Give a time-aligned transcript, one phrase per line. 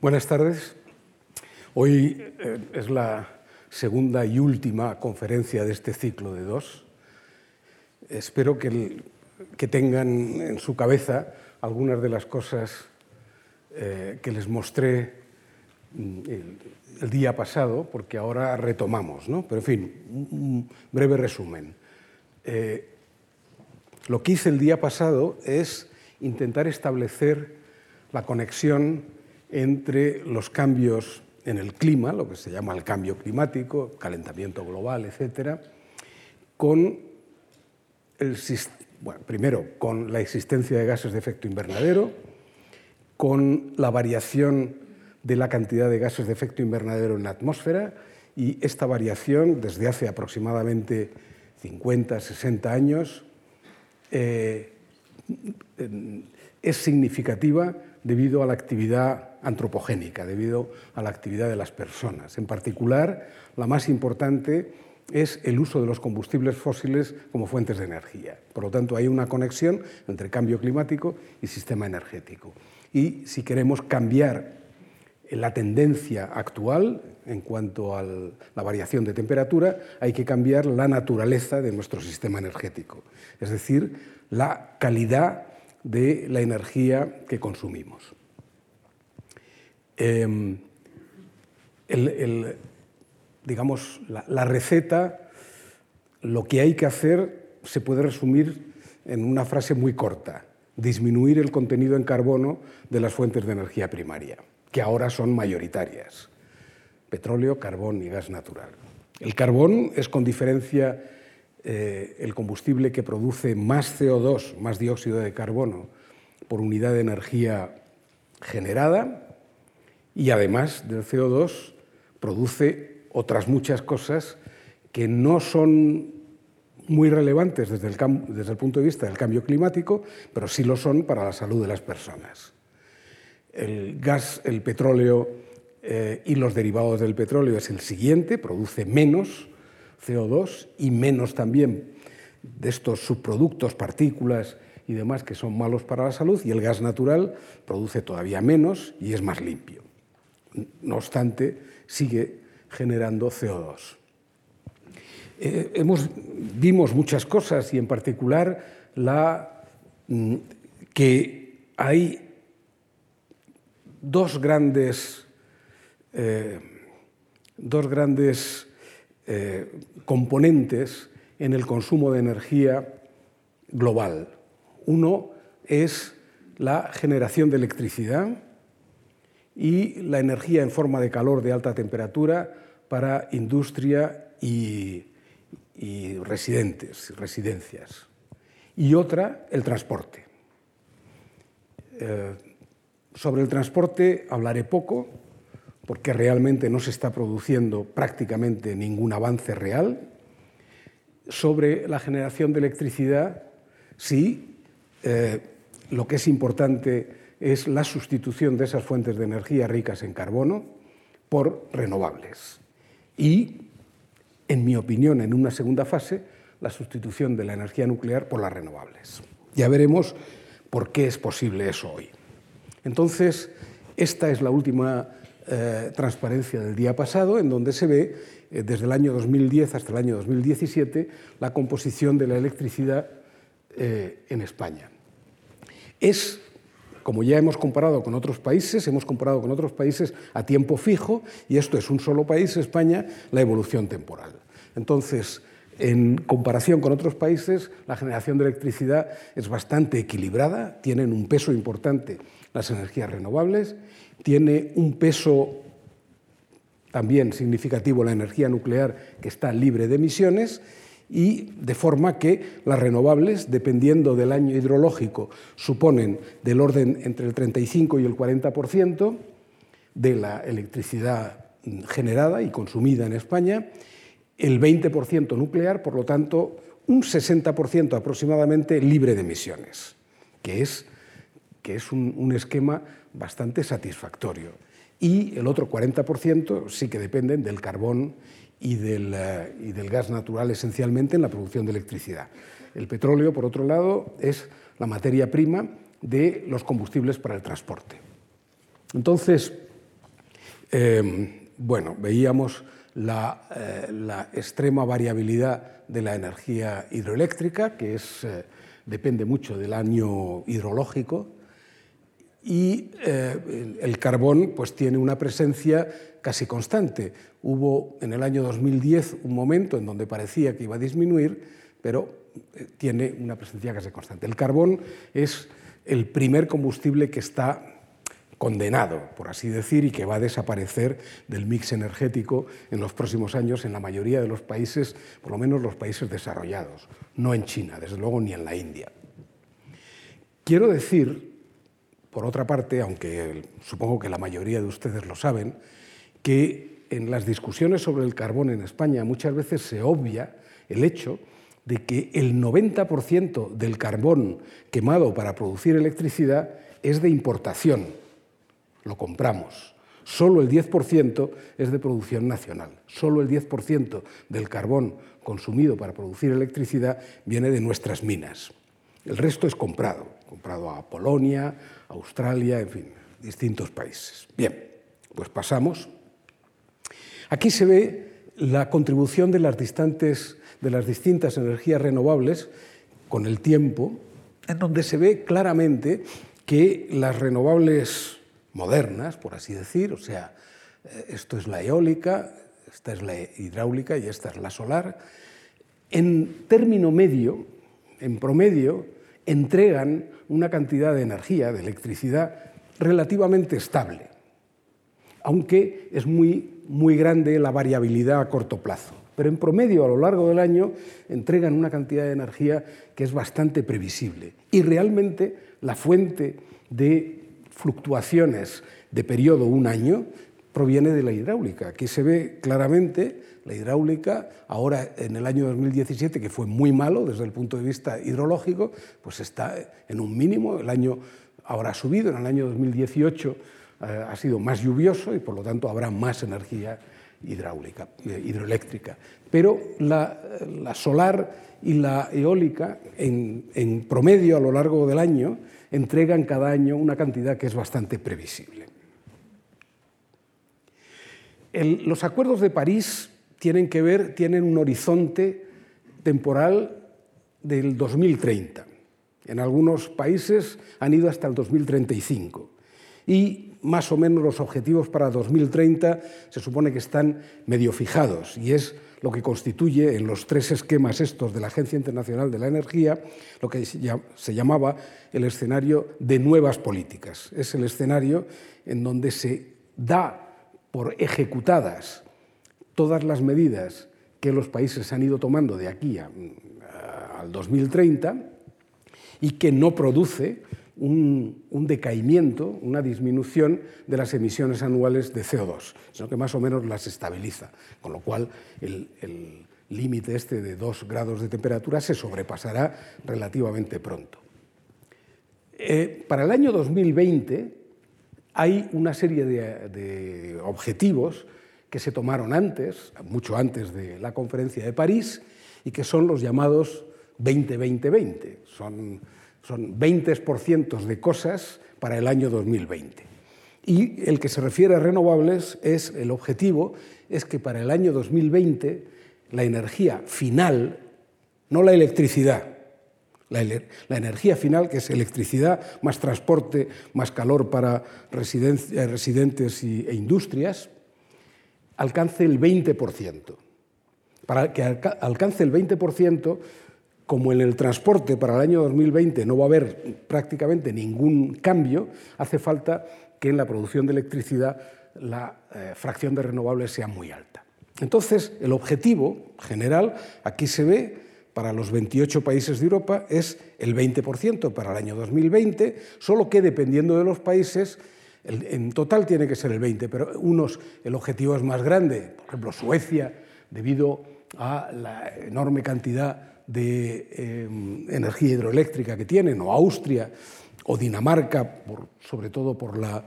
[0.00, 0.76] Buenas tardes.
[1.74, 3.28] Hoy eh, es la
[3.68, 6.86] segunda y última conferencia de este ciclo de dos.
[8.08, 9.02] Espero que,
[9.68, 10.08] tengan
[10.40, 12.86] en su cabeza algunas de las cosas
[13.74, 15.12] eh, que les mostré
[15.92, 16.20] mm,
[17.02, 19.28] el, día pasado, porque ahora retomamos.
[19.28, 19.46] ¿no?
[19.46, 21.74] Pero en fin, un, breve resumen.
[22.44, 22.88] Eh,
[24.08, 25.90] lo que hice el día pasado es
[26.22, 27.56] intentar establecer
[28.12, 29.19] la conexión
[29.52, 35.04] entre los cambios en el clima, lo que se llama el cambio climático, calentamiento global,
[35.04, 35.60] etcétera,
[36.56, 36.98] con
[38.18, 38.36] el,
[39.26, 42.10] primero con la existencia de gases de efecto invernadero,
[43.16, 44.76] con la variación
[45.22, 47.94] de la cantidad de gases de efecto invernadero en la atmósfera
[48.36, 51.10] y esta variación desde hace aproximadamente
[51.62, 53.24] 50, 60 años
[54.10, 54.72] eh,
[56.62, 62.38] es significativa debido a la actividad antropogénica, debido a la actividad de las personas.
[62.38, 64.72] En particular, la más importante
[65.12, 68.38] es el uso de los combustibles fósiles como fuentes de energía.
[68.52, 72.52] Por lo tanto, hay una conexión entre cambio climático y sistema energético.
[72.92, 74.60] Y si queremos cambiar
[75.30, 81.60] la tendencia actual en cuanto a la variación de temperatura, hay que cambiar la naturaleza
[81.60, 83.04] de nuestro sistema energético,
[83.38, 85.46] es decir, la calidad
[85.84, 88.14] de la energía que consumimos.
[90.00, 90.56] Em,
[93.44, 95.28] digamos, la, receta,
[96.22, 98.72] lo que hay que hacer se puede resumir
[99.04, 103.90] en una frase muy corta, disminuir el contenido en carbono de las fuentes de energía
[103.90, 104.38] primaria,
[104.72, 106.30] que ahora son mayoritarias,
[107.10, 108.70] petróleo, carbón y gas natural.
[109.18, 111.04] El carbón es con diferencia
[111.62, 115.88] eh, el combustible que produce más CO2, más dióxido de carbono,
[116.48, 117.82] por unidad de energía
[118.40, 119.29] generada,
[120.20, 121.72] y además del CO2
[122.20, 124.36] produce otras muchas cosas
[124.92, 126.12] que no son
[126.88, 130.02] muy relevantes desde el, punto de vista del cambio climático,
[130.34, 132.52] pero sí lo son para la salud de las personas.
[133.50, 135.26] El gas, el petróleo
[135.82, 139.48] eh, y los derivados del petróleo es el siguiente, produce menos
[140.06, 141.94] CO2 y menos también
[142.42, 146.82] de estos subproductos, partículas y demás que son malos para la salud, y el gas
[146.82, 149.89] natural produce todavía menos y es más limpio
[150.82, 153.96] no obstante, sigue generando CO2.
[155.38, 159.64] Eh, hemos, vimos muchas cosas y en particular la,
[160.08, 160.36] mm,
[160.92, 162.30] que hay
[164.02, 165.26] dos grandes,
[166.12, 166.60] eh,
[167.56, 168.68] dos grandes
[169.26, 169.70] eh,
[170.04, 173.00] componentes en el consumo de energía
[173.68, 174.28] global.
[174.86, 175.30] Uno
[175.64, 176.14] es
[176.58, 178.42] la generación de electricidad,
[179.54, 182.54] y la energía en forma de calor de alta temperatura
[182.88, 185.06] para industria y,
[186.24, 188.06] residentes, residencias.
[188.76, 190.24] Y otra, el transporte.
[191.98, 192.34] Eh,
[193.14, 195.08] sobre el transporte hablaré poco,
[195.86, 200.08] porque realmente no se está produciendo prácticamente ningún avance real.
[201.28, 203.42] Sobre la generación de electricidad,
[203.96, 204.56] sí,
[205.02, 205.40] eh,
[205.90, 210.64] lo que es importante es la sustitución de esas fuentes de energía ricas en carbono
[211.28, 212.60] por renovables.
[213.16, 213.68] Y,
[214.46, 216.22] en mi opinión, en una segunda fase,
[216.60, 219.22] la sustitución de la energía nuclear por las renovables.
[219.54, 220.14] Ya veremos
[220.68, 222.10] por qué es posible eso hoy.
[222.84, 223.50] Entonces,
[223.96, 225.08] esta es la última
[225.46, 228.16] eh, transparencia del día pasado, en donde se ve
[228.50, 231.08] eh, desde el año 2010 hasta el año 2017
[231.40, 233.08] la composición de la electricidad
[233.76, 234.90] eh, en España.
[235.98, 236.40] Es
[237.02, 241.22] como ya hemos comparado con otros países, hemos comparado con otros países a tiempo fijo,
[241.48, 244.32] y esto es un solo país, España, la evolución temporal.
[244.76, 245.42] Entonces,
[245.78, 251.52] en comparación con otros países, la generación de electricidad es bastante equilibrada, tienen un peso
[251.52, 252.18] importante
[252.52, 253.76] las energías renovables,
[254.22, 255.62] tiene un peso
[256.90, 260.60] también significativo la energía nuclear que está libre de emisiones
[261.10, 267.34] y de forma que las renovables, dependiendo del año hidrológico, suponen del orden entre el
[267.34, 269.16] 35 y el 40%
[269.94, 271.46] de la electricidad
[271.88, 273.70] generada y consumida en España,
[274.38, 279.96] el 20% nuclear, por lo tanto, un 60% aproximadamente libre de emisiones,
[280.42, 280.86] que es,
[281.60, 284.52] que es un, un esquema bastante satisfactorio.
[285.00, 288.14] Y el otro 40% sí que dependen del carbón
[288.60, 292.28] y del, eh, y del gas natural esencialmente en la producción de electricidad.
[292.74, 294.48] El petróleo, por otro lado, es
[294.78, 295.68] la materia prima
[296.00, 297.96] de los combustibles para el transporte.
[298.94, 299.52] Entonces,
[300.70, 302.62] Em, bueno, veíamos
[302.94, 308.44] la, eh, la, extrema variabilidad de la energía hidroeléctrica, que es, eh,
[308.86, 311.26] depende mucho del año hidrológico,
[312.42, 315.88] y eh, el carbón pues, tiene una presencia
[316.22, 317.12] casi constante.
[317.42, 321.42] Hubo en el año 2010 un momento en donde parecía que iba a disminuir,
[321.82, 322.20] pero
[322.78, 324.26] tiene una presencia casi constante.
[324.26, 324.80] El carbón
[325.14, 325.48] es
[325.84, 327.80] el primer combustible que está
[328.38, 330.98] condenado, por así decir, y que va a desaparecer
[331.28, 335.38] del mix energético en los próximos años en la mayoría de los países, por lo
[335.38, 338.90] menos los países desarrollados, no en China, desde luego, ni en la India.
[340.42, 341.29] Quiero decir,
[342.10, 345.54] por otra parte, aunque supongo que la mayoría de ustedes lo saben,
[346.22, 350.36] que en las discusiones sobre el carbón en España muchas veces se obvia
[350.68, 351.18] el hecho
[351.64, 354.38] de que el 90% del carbón
[354.70, 356.50] quemado para producir electricidad
[356.82, 358.00] es de importación
[358.84, 359.74] lo compramos.
[360.04, 362.70] Solo el 10% es de producción nacional.
[362.86, 368.52] Solo el 10% del carbón consumido para producir electricidad viene de nuestras minas.
[369.04, 371.54] El resto es comprado, comprado a Polonia,
[371.90, 372.86] Australia, en fin,
[373.20, 374.26] distintos países.
[374.36, 374.70] Bien,
[375.14, 375.88] pues pasamos.
[377.28, 382.48] Aquí se ve la contribución de las, distantes, de las distintas energías renovables
[383.08, 383.98] con el tiempo,
[384.48, 386.04] en donde se ve claramente
[386.46, 388.18] que las renovables
[388.52, 390.34] modernas, por así decir, o sea,
[390.84, 392.34] eh, esto es la eólica,
[392.72, 394.98] esta es la hidráulica y esta es la solar,
[395.90, 397.46] en término medio,
[398.00, 398.86] en promedio,
[399.30, 402.34] entregan una cantidad de energía, de electricidad,
[402.80, 404.08] relativamente estable,
[405.22, 408.94] aunque es muy, muy grande la variabilidad a corto plazo.
[409.14, 410.72] Pero en promedio, a lo largo del año,
[411.08, 412.64] entregan una cantidad de energía
[412.96, 414.32] que es bastante previsible.
[414.50, 416.36] Y realmente la fuente
[416.70, 420.06] de fluctuaciones de periodo un año
[420.52, 421.68] proviene de la hidráulica.
[421.68, 427.04] Aquí se ve claramente la hidráulica, ahora en el año 2017, que fue muy malo
[427.04, 429.54] desde el punto de vista hidrológico, pues está
[429.88, 430.98] en un mínimo, el año
[431.44, 433.36] ahora ha subido, en el año 2018
[433.82, 436.78] eh, ha sido más lluvioso y por lo tanto habrá más energía
[437.24, 438.96] hidráulica, eh, hidroeléctrica.
[439.30, 440.18] Pero la,
[440.74, 445.38] solar y la eólica, en promedio a lo largo del año,
[445.70, 448.69] entregan cada año una cantidad que es bastante previsible.
[451.52, 455.46] Los acuerdos de París tienen que ver, tienen un horizonte
[456.02, 456.88] temporal
[457.42, 458.66] del 2030.
[459.26, 462.50] En algunos países han ido hasta el 2035.
[463.06, 466.00] Y más o menos los objetivos para 2030
[466.30, 471.00] se supone que están medio fijados y es lo que constituye en los tres esquemas
[471.00, 473.02] estos de la Agencia Internacional de la Energía
[473.40, 474.76] lo que se llamaba
[475.12, 477.30] el escenario de nuevas políticas.
[477.32, 478.26] Es el escenario
[478.66, 480.29] en donde se da
[480.70, 482.04] por ejecutadas
[482.74, 483.88] todas las medidas
[484.20, 488.30] que los países han ido tomando de aquí al 2030
[489.20, 490.42] y que no produce
[490.80, 496.64] un, decaimiento, una disminución de las emisiones anuales de CO2, sino que más o menos
[496.64, 498.28] las estabiliza, con lo cual
[498.60, 498.88] el,
[499.68, 504.18] límite este de 2 grados de temperatura se sobrepasará relativamente pronto.
[505.52, 507.59] Eh, para el año 2020
[508.34, 511.26] hay una serie de, objetivos
[511.68, 515.22] que se tomaron antes, mucho antes de la conferencia de París,
[515.64, 516.84] y que son los llamados
[517.18, 518.38] 20-20-20.
[518.44, 519.00] Son
[519.42, 523.04] son 20% de cosas para el año 2020.
[523.66, 526.74] Y el que se refiere a renovables es el objetivo
[527.08, 528.84] es que para el año 2020
[529.32, 530.78] la energía final,
[531.48, 532.58] no la electricidad,
[533.30, 537.82] la, energía final, que es electricidad, más transporte, más calor para
[538.12, 540.68] eh, residentes e industrias,
[541.76, 543.36] alcance el 20%.
[544.26, 546.38] Para que alcance el 20%,
[547.06, 551.88] como en el transporte para el año 2020 no va a haber prácticamente ningún cambio,
[552.18, 552.86] hace falta
[553.18, 554.60] que en la producción de electricidad
[554.94, 557.44] la eh, fracción de renovables sea muy alta.
[557.80, 563.74] Entonces, el objetivo general, aquí se ve, para los 28 países de Europa es el
[563.74, 567.78] 20% para el año 2020, solo que dependiendo de los países,
[568.24, 572.26] en total tiene que ser el 20%, pero unos el objetivo es más grande, por
[572.26, 573.14] ejemplo Suecia,
[573.50, 574.02] debido
[574.36, 580.10] a la enorme cantidad de em, energía hidroeléctrica que tienen, o Austria
[580.64, 581.62] o Dinamarca,
[582.00, 583.04] sobre todo por la,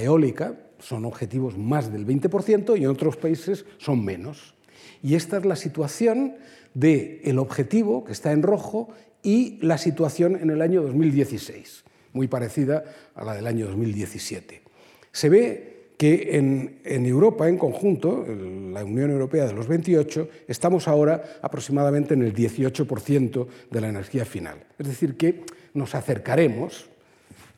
[0.00, 4.54] eólica, son objetivos más del 20% y en otros países son menos.
[5.02, 6.36] Y esta es la situación
[6.74, 8.88] del el objetivo, que está en rojo,
[9.22, 14.62] y la situación en el año 2016, muy parecida a la del año 2017.
[15.12, 20.88] Se ve que en, en, Europa, en conjunto, la Unión Europea de los 28, estamos
[20.88, 24.64] ahora aproximadamente en el 18% de la energía final.
[24.78, 26.88] Es decir, que nos acercaremos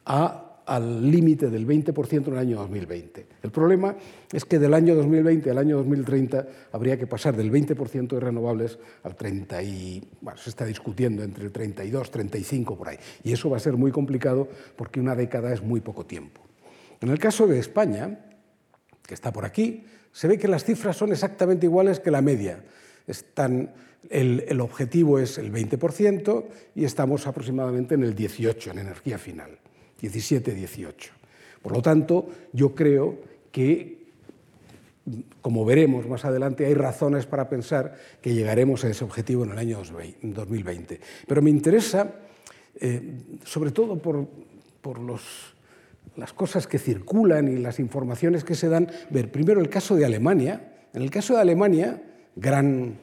[0.05, 3.27] a al límite del 20% en el año 2020.
[3.43, 3.97] El problema
[4.33, 8.79] es que del año 2020 al año 2030 habría que pasar del 20% de renovables
[9.03, 12.97] al 30 y, bueno, se está discutiendo entre el 32, 35 por ahí.
[13.23, 16.41] Y eso va a ser muy complicado porque una década es muy poco tiempo.
[17.01, 18.21] En el caso de España,
[19.07, 22.65] que está por aquí, se ve que las cifras son exactamente iguales que la media.
[24.11, 26.45] El, el objetivo es el 20%
[26.75, 29.59] y estamos aproximadamente en el 18% en energía final.
[30.01, 30.93] 17-18.
[31.63, 33.19] Por lo tanto, yo creo
[33.51, 34.09] que,
[35.41, 39.59] como veremos más adelante, hay razones para pensar que llegaremos a ese objetivo en el
[39.59, 39.79] año
[40.23, 41.01] 2020.
[41.27, 42.17] Pero me interesa,
[42.79, 44.29] eh, sobre todo por,
[44.83, 45.23] por los,
[46.17, 50.05] las cosas que circulan y las informaciones que se dan, ver primero el caso de
[50.05, 50.73] Alemania.
[50.93, 52.03] En el caso de Alemania,
[52.37, 52.99] gran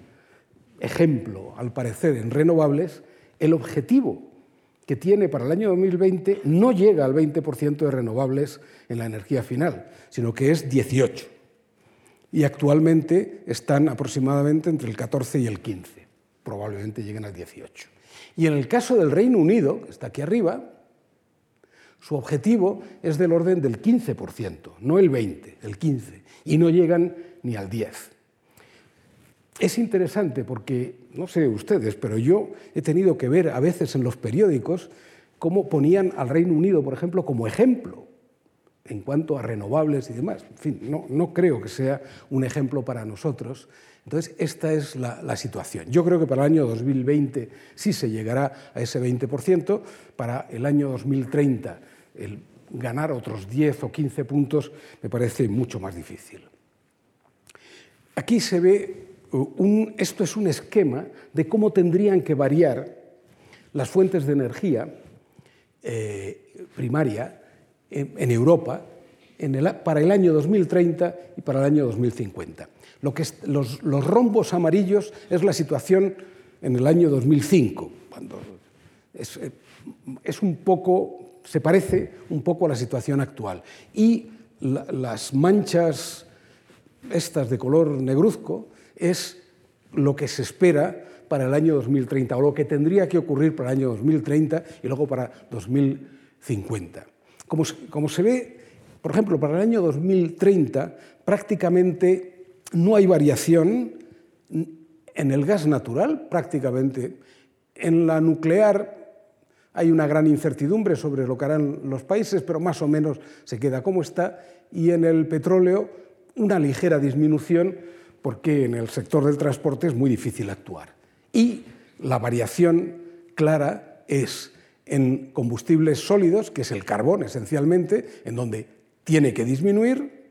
[0.79, 3.03] ejemplo, al parecer, en renovables,
[3.39, 4.30] el objetivo
[4.85, 8.59] que tiene para el año 2020 no llega al 20% de renovables
[8.89, 11.27] en la energía final, sino que es 18.
[12.31, 16.07] Y actualmente están aproximadamente entre el 14 y el 15.
[16.43, 17.89] Probablemente lleguen al 18.
[18.37, 20.71] Y en el caso del Reino Unido, que está aquí arriba,
[21.99, 27.15] su objetivo es del orden del 15%, no el 20, el 15, y no llegan
[27.43, 28.11] ni al 10.
[29.59, 34.03] Es interesante porque, no sé ustedes, pero yo he tenido que ver a veces en
[34.03, 34.89] los periódicos
[35.39, 38.07] cómo ponían al Reino Unido, por ejemplo, como ejemplo
[38.85, 40.45] en cuanto a renovables y demás.
[40.49, 43.69] En fin, no, no creo que sea un ejemplo para nosotros.
[44.05, 45.85] Entonces, esta es la, la, situación.
[45.89, 49.81] Yo creo que para el año 2020 sí se llegará a ese 20%,
[50.15, 51.79] para el año 2030
[52.15, 52.39] el
[52.71, 56.41] ganar otros 10 o 15 puntos me parece mucho más difícil.
[58.15, 59.10] Aquí se ve
[59.97, 62.97] esto es un esquema de cómo tendrían que variar
[63.73, 64.93] las fuentes de energía
[65.83, 67.41] eh, primaria
[67.89, 68.85] en, Europa
[69.83, 72.69] para el año 2030 y para el año 2050.
[73.01, 76.13] Lo que los, rombos amarillos es la situación
[76.61, 78.39] en el año 2005, cuando
[79.13, 79.51] eh,
[80.23, 83.63] es un poco, se parece un poco a la situación actual.
[83.93, 84.27] Y
[84.59, 86.25] la, las manchas
[87.11, 88.70] estas de color negruzco
[89.01, 89.41] es
[89.93, 93.71] lo que se espera para el año 2030 o lo que tendría que ocurrir para
[93.71, 97.05] el año 2030 y luego para 2050.
[97.47, 98.57] Como, como se ve,
[99.01, 103.93] por ejemplo, para el año 2030 prácticamente no hay variación
[104.49, 107.17] en el gas natural, prácticamente.
[107.75, 109.01] En la nuclear
[109.73, 113.59] hay una gran incertidumbre sobre lo que harán los países, pero más o menos se
[113.59, 114.43] queda como está.
[114.71, 115.89] Y en el petróleo,
[116.35, 117.75] una ligera disminución
[118.21, 120.93] porque en el sector del transporte es muy difícil actuar.
[121.33, 121.63] Y
[121.99, 123.01] la variación
[123.35, 124.51] clara es
[124.85, 128.67] en combustibles sólidos, que es el carbón esencialmente, en donde
[129.03, 130.21] tiene que disminuir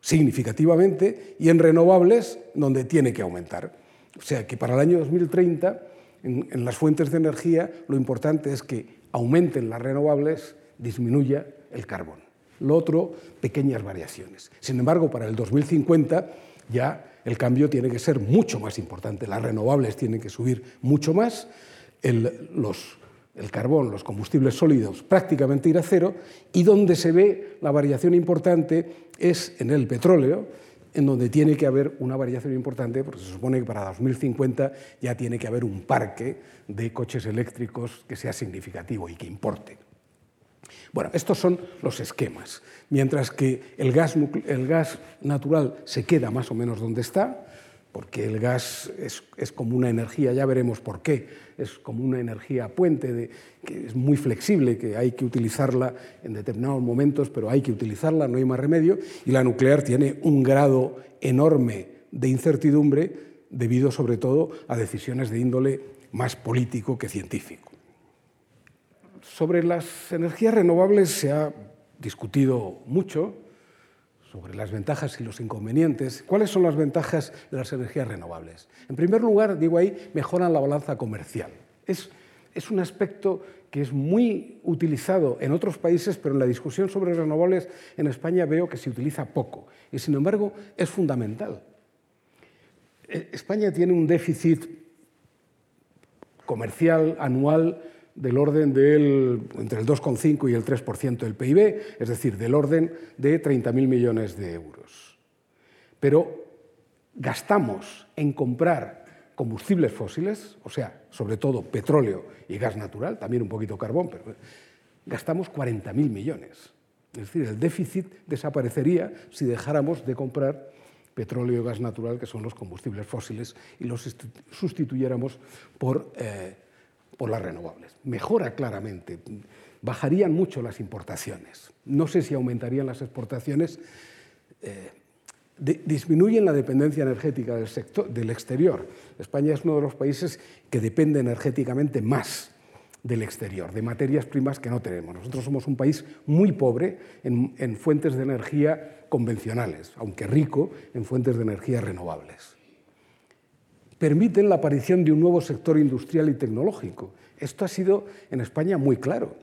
[0.00, 3.72] significativamente, y en renovables, donde tiene que aumentar.
[4.16, 5.82] O sea que para el año 2030,
[6.22, 11.86] en, en las fuentes de energía, lo importante es que aumenten las renovables, disminuya el
[11.86, 12.20] carbón.
[12.60, 14.50] Lo otro, pequeñas variaciones.
[14.60, 16.30] Sin embargo, para el 2050
[16.70, 19.26] ya el cambio tiene que ser mucho más importante.
[19.26, 21.48] Las renovables tienen que subir mucho más,
[22.02, 22.30] el,
[23.50, 26.14] carbón, los combustibles sólidos prácticamente ir a cero,
[26.52, 30.46] y donde se ve la variación importante es en el petróleo,
[30.94, 35.16] en donde tiene que haber una variación importante, porque se supone que para 2050 ya
[35.16, 39.87] tiene que haber un parque de coches eléctricos que sea significativo y que importe.
[40.92, 42.62] Bueno, estos son los esquemas.
[42.90, 44.16] Mientras que el gas,
[45.22, 47.46] natural se queda más o menos donde está,
[47.92, 52.20] porque el gas es, es, como una energía, ya veremos por qué, es como una
[52.20, 53.30] energía puente,
[53.64, 58.28] que es muy flexible, que hay que utilizarla en determinados momentos, pero hay que utilizarla,
[58.28, 63.12] no hay más remedio, y la nuclear tiene un grado enorme de incertidumbre
[63.50, 65.80] debido sobre todo a decisiones de índole
[66.12, 67.67] más político que científico.
[69.38, 71.52] Sobre las energías renovables se ha
[72.00, 73.36] discutido mucho
[74.32, 76.24] sobre las ventajas y los inconvenientes.
[76.26, 78.68] ¿Cuáles son las ventajas de las energías renovables?
[78.88, 81.52] En primer lugar, digo ahí, mejoran la balanza comercial.
[81.86, 82.10] Es,
[82.52, 87.14] es un aspecto que es muy utilizado en otros países, pero en la discusión sobre
[87.14, 89.68] renovables en España veo que se utiliza poco.
[89.92, 91.62] Y sin embargo, es fundamental.
[93.06, 94.66] E, España tiene un déficit
[96.44, 97.80] comercial anual
[98.20, 103.40] del orden entre el 2,5 y el 3% del PIB, es decir, del orden de
[103.42, 105.18] 30.000 millones de euros.
[106.00, 106.44] Pero
[107.14, 113.48] gastamos en comprar combustibles fósiles, o sea, sobre todo petróleo y gas natural, también un
[113.48, 114.24] poquito carbón, pero
[115.06, 116.72] gastamos 40.000 millones.
[117.12, 120.70] Es decir, el déficit desaparecería si dejáramos de comprar
[121.14, 124.16] petróleo y gas natural, que son los combustibles fósiles, y los
[124.50, 125.38] sustituyéramos
[125.78, 126.56] por eh,
[127.18, 127.96] por las renovables.
[128.04, 129.18] Mejora claramente.
[129.82, 131.72] Bajarían mucho las importaciones.
[131.84, 133.78] No sé si aumentarían las exportaciones.
[134.62, 134.92] Eh,
[135.58, 138.86] disminuyen la dependencia energética del, sector, del exterior.
[139.18, 140.38] España es uno de los países
[140.70, 142.52] que depende energéticamente más
[143.02, 145.16] del exterior, de materias primas que no tenemos.
[145.16, 151.04] Nosotros somos un país muy pobre en, en fuentes de energía convencionales, aunque rico en
[151.04, 152.57] fuentes de energía renovables
[153.98, 157.12] permiten la aparición de un nuevo sector industrial y tecnológico.
[157.38, 159.36] Esto ha sido en España muy claro.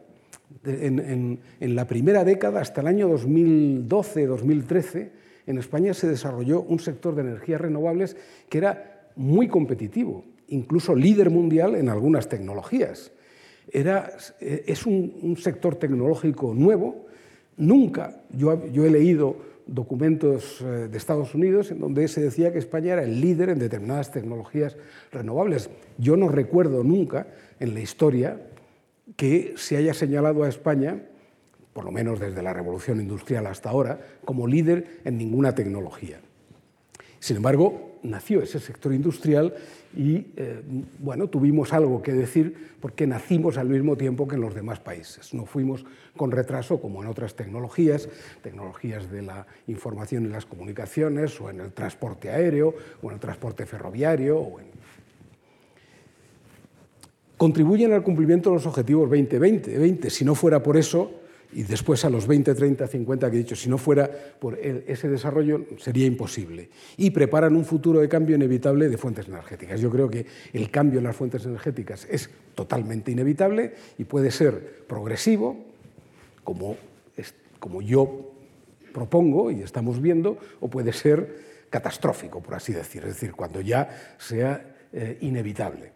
[0.63, 5.09] En, la primera década, hasta el año 2012-2013,
[5.47, 8.17] en España se desarrolló un sector de energías renovables
[8.49, 13.11] que era muy competitivo, incluso líder mundial en algunas tecnologías.
[13.71, 17.05] Era, es un, sector tecnológico nuevo.
[17.57, 22.59] Nunca, yo, yo he leído documentos eh, de Estados Unidos en donde se decía que
[22.59, 24.77] España era el líder en determinadas tecnologías
[25.11, 25.69] renovables.
[25.97, 27.27] Yo no recuerdo nunca
[27.59, 28.41] en la historia
[29.15, 31.03] que se haya señalado a España,
[31.73, 36.19] por lo menos desde la revolución industrial hasta ahora, como líder en ninguna tecnología.
[37.19, 39.53] Sin embargo, nació ese sector industrial
[39.95, 40.61] y eh,
[40.99, 45.33] bueno, tuvimos algo que decir porque nacimos al mismo tiempo que en los demás países.
[45.33, 45.85] No fuimos
[46.15, 48.07] con retraso como en otras tecnologías,
[48.41, 53.19] tecnologías de la información y las comunicaciones, o en el transporte aéreo, o en el
[53.19, 54.37] transporte ferroviario.
[54.37, 54.67] O en...
[57.37, 59.77] Contribuyen al cumplimiento de los objetivos 2020.
[59.77, 60.09] 20.
[60.09, 61.24] Si no fuera por eso,
[61.55, 65.07] y después a los 20, 30, 50 que he dicho, si no fuera por ese
[65.07, 66.69] desarrollo sería imposible.
[66.97, 69.79] Y preparan un futuro de cambio inevitable de fuentes energéticas.
[69.79, 74.83] Yo creo que el cambio en las fuentes energéticas es totalmente inevitable y puede ser
[74.85, 75.57] progresivo,
[76.43, 76.75] como,
[77.57, 78.33] como yo
[78.91, 84.15] propongo y estamos viendo, o puede ser catastrófico, por así decir, es decir, cuando ya
[84.17, 85.93] sea eh, inevitable.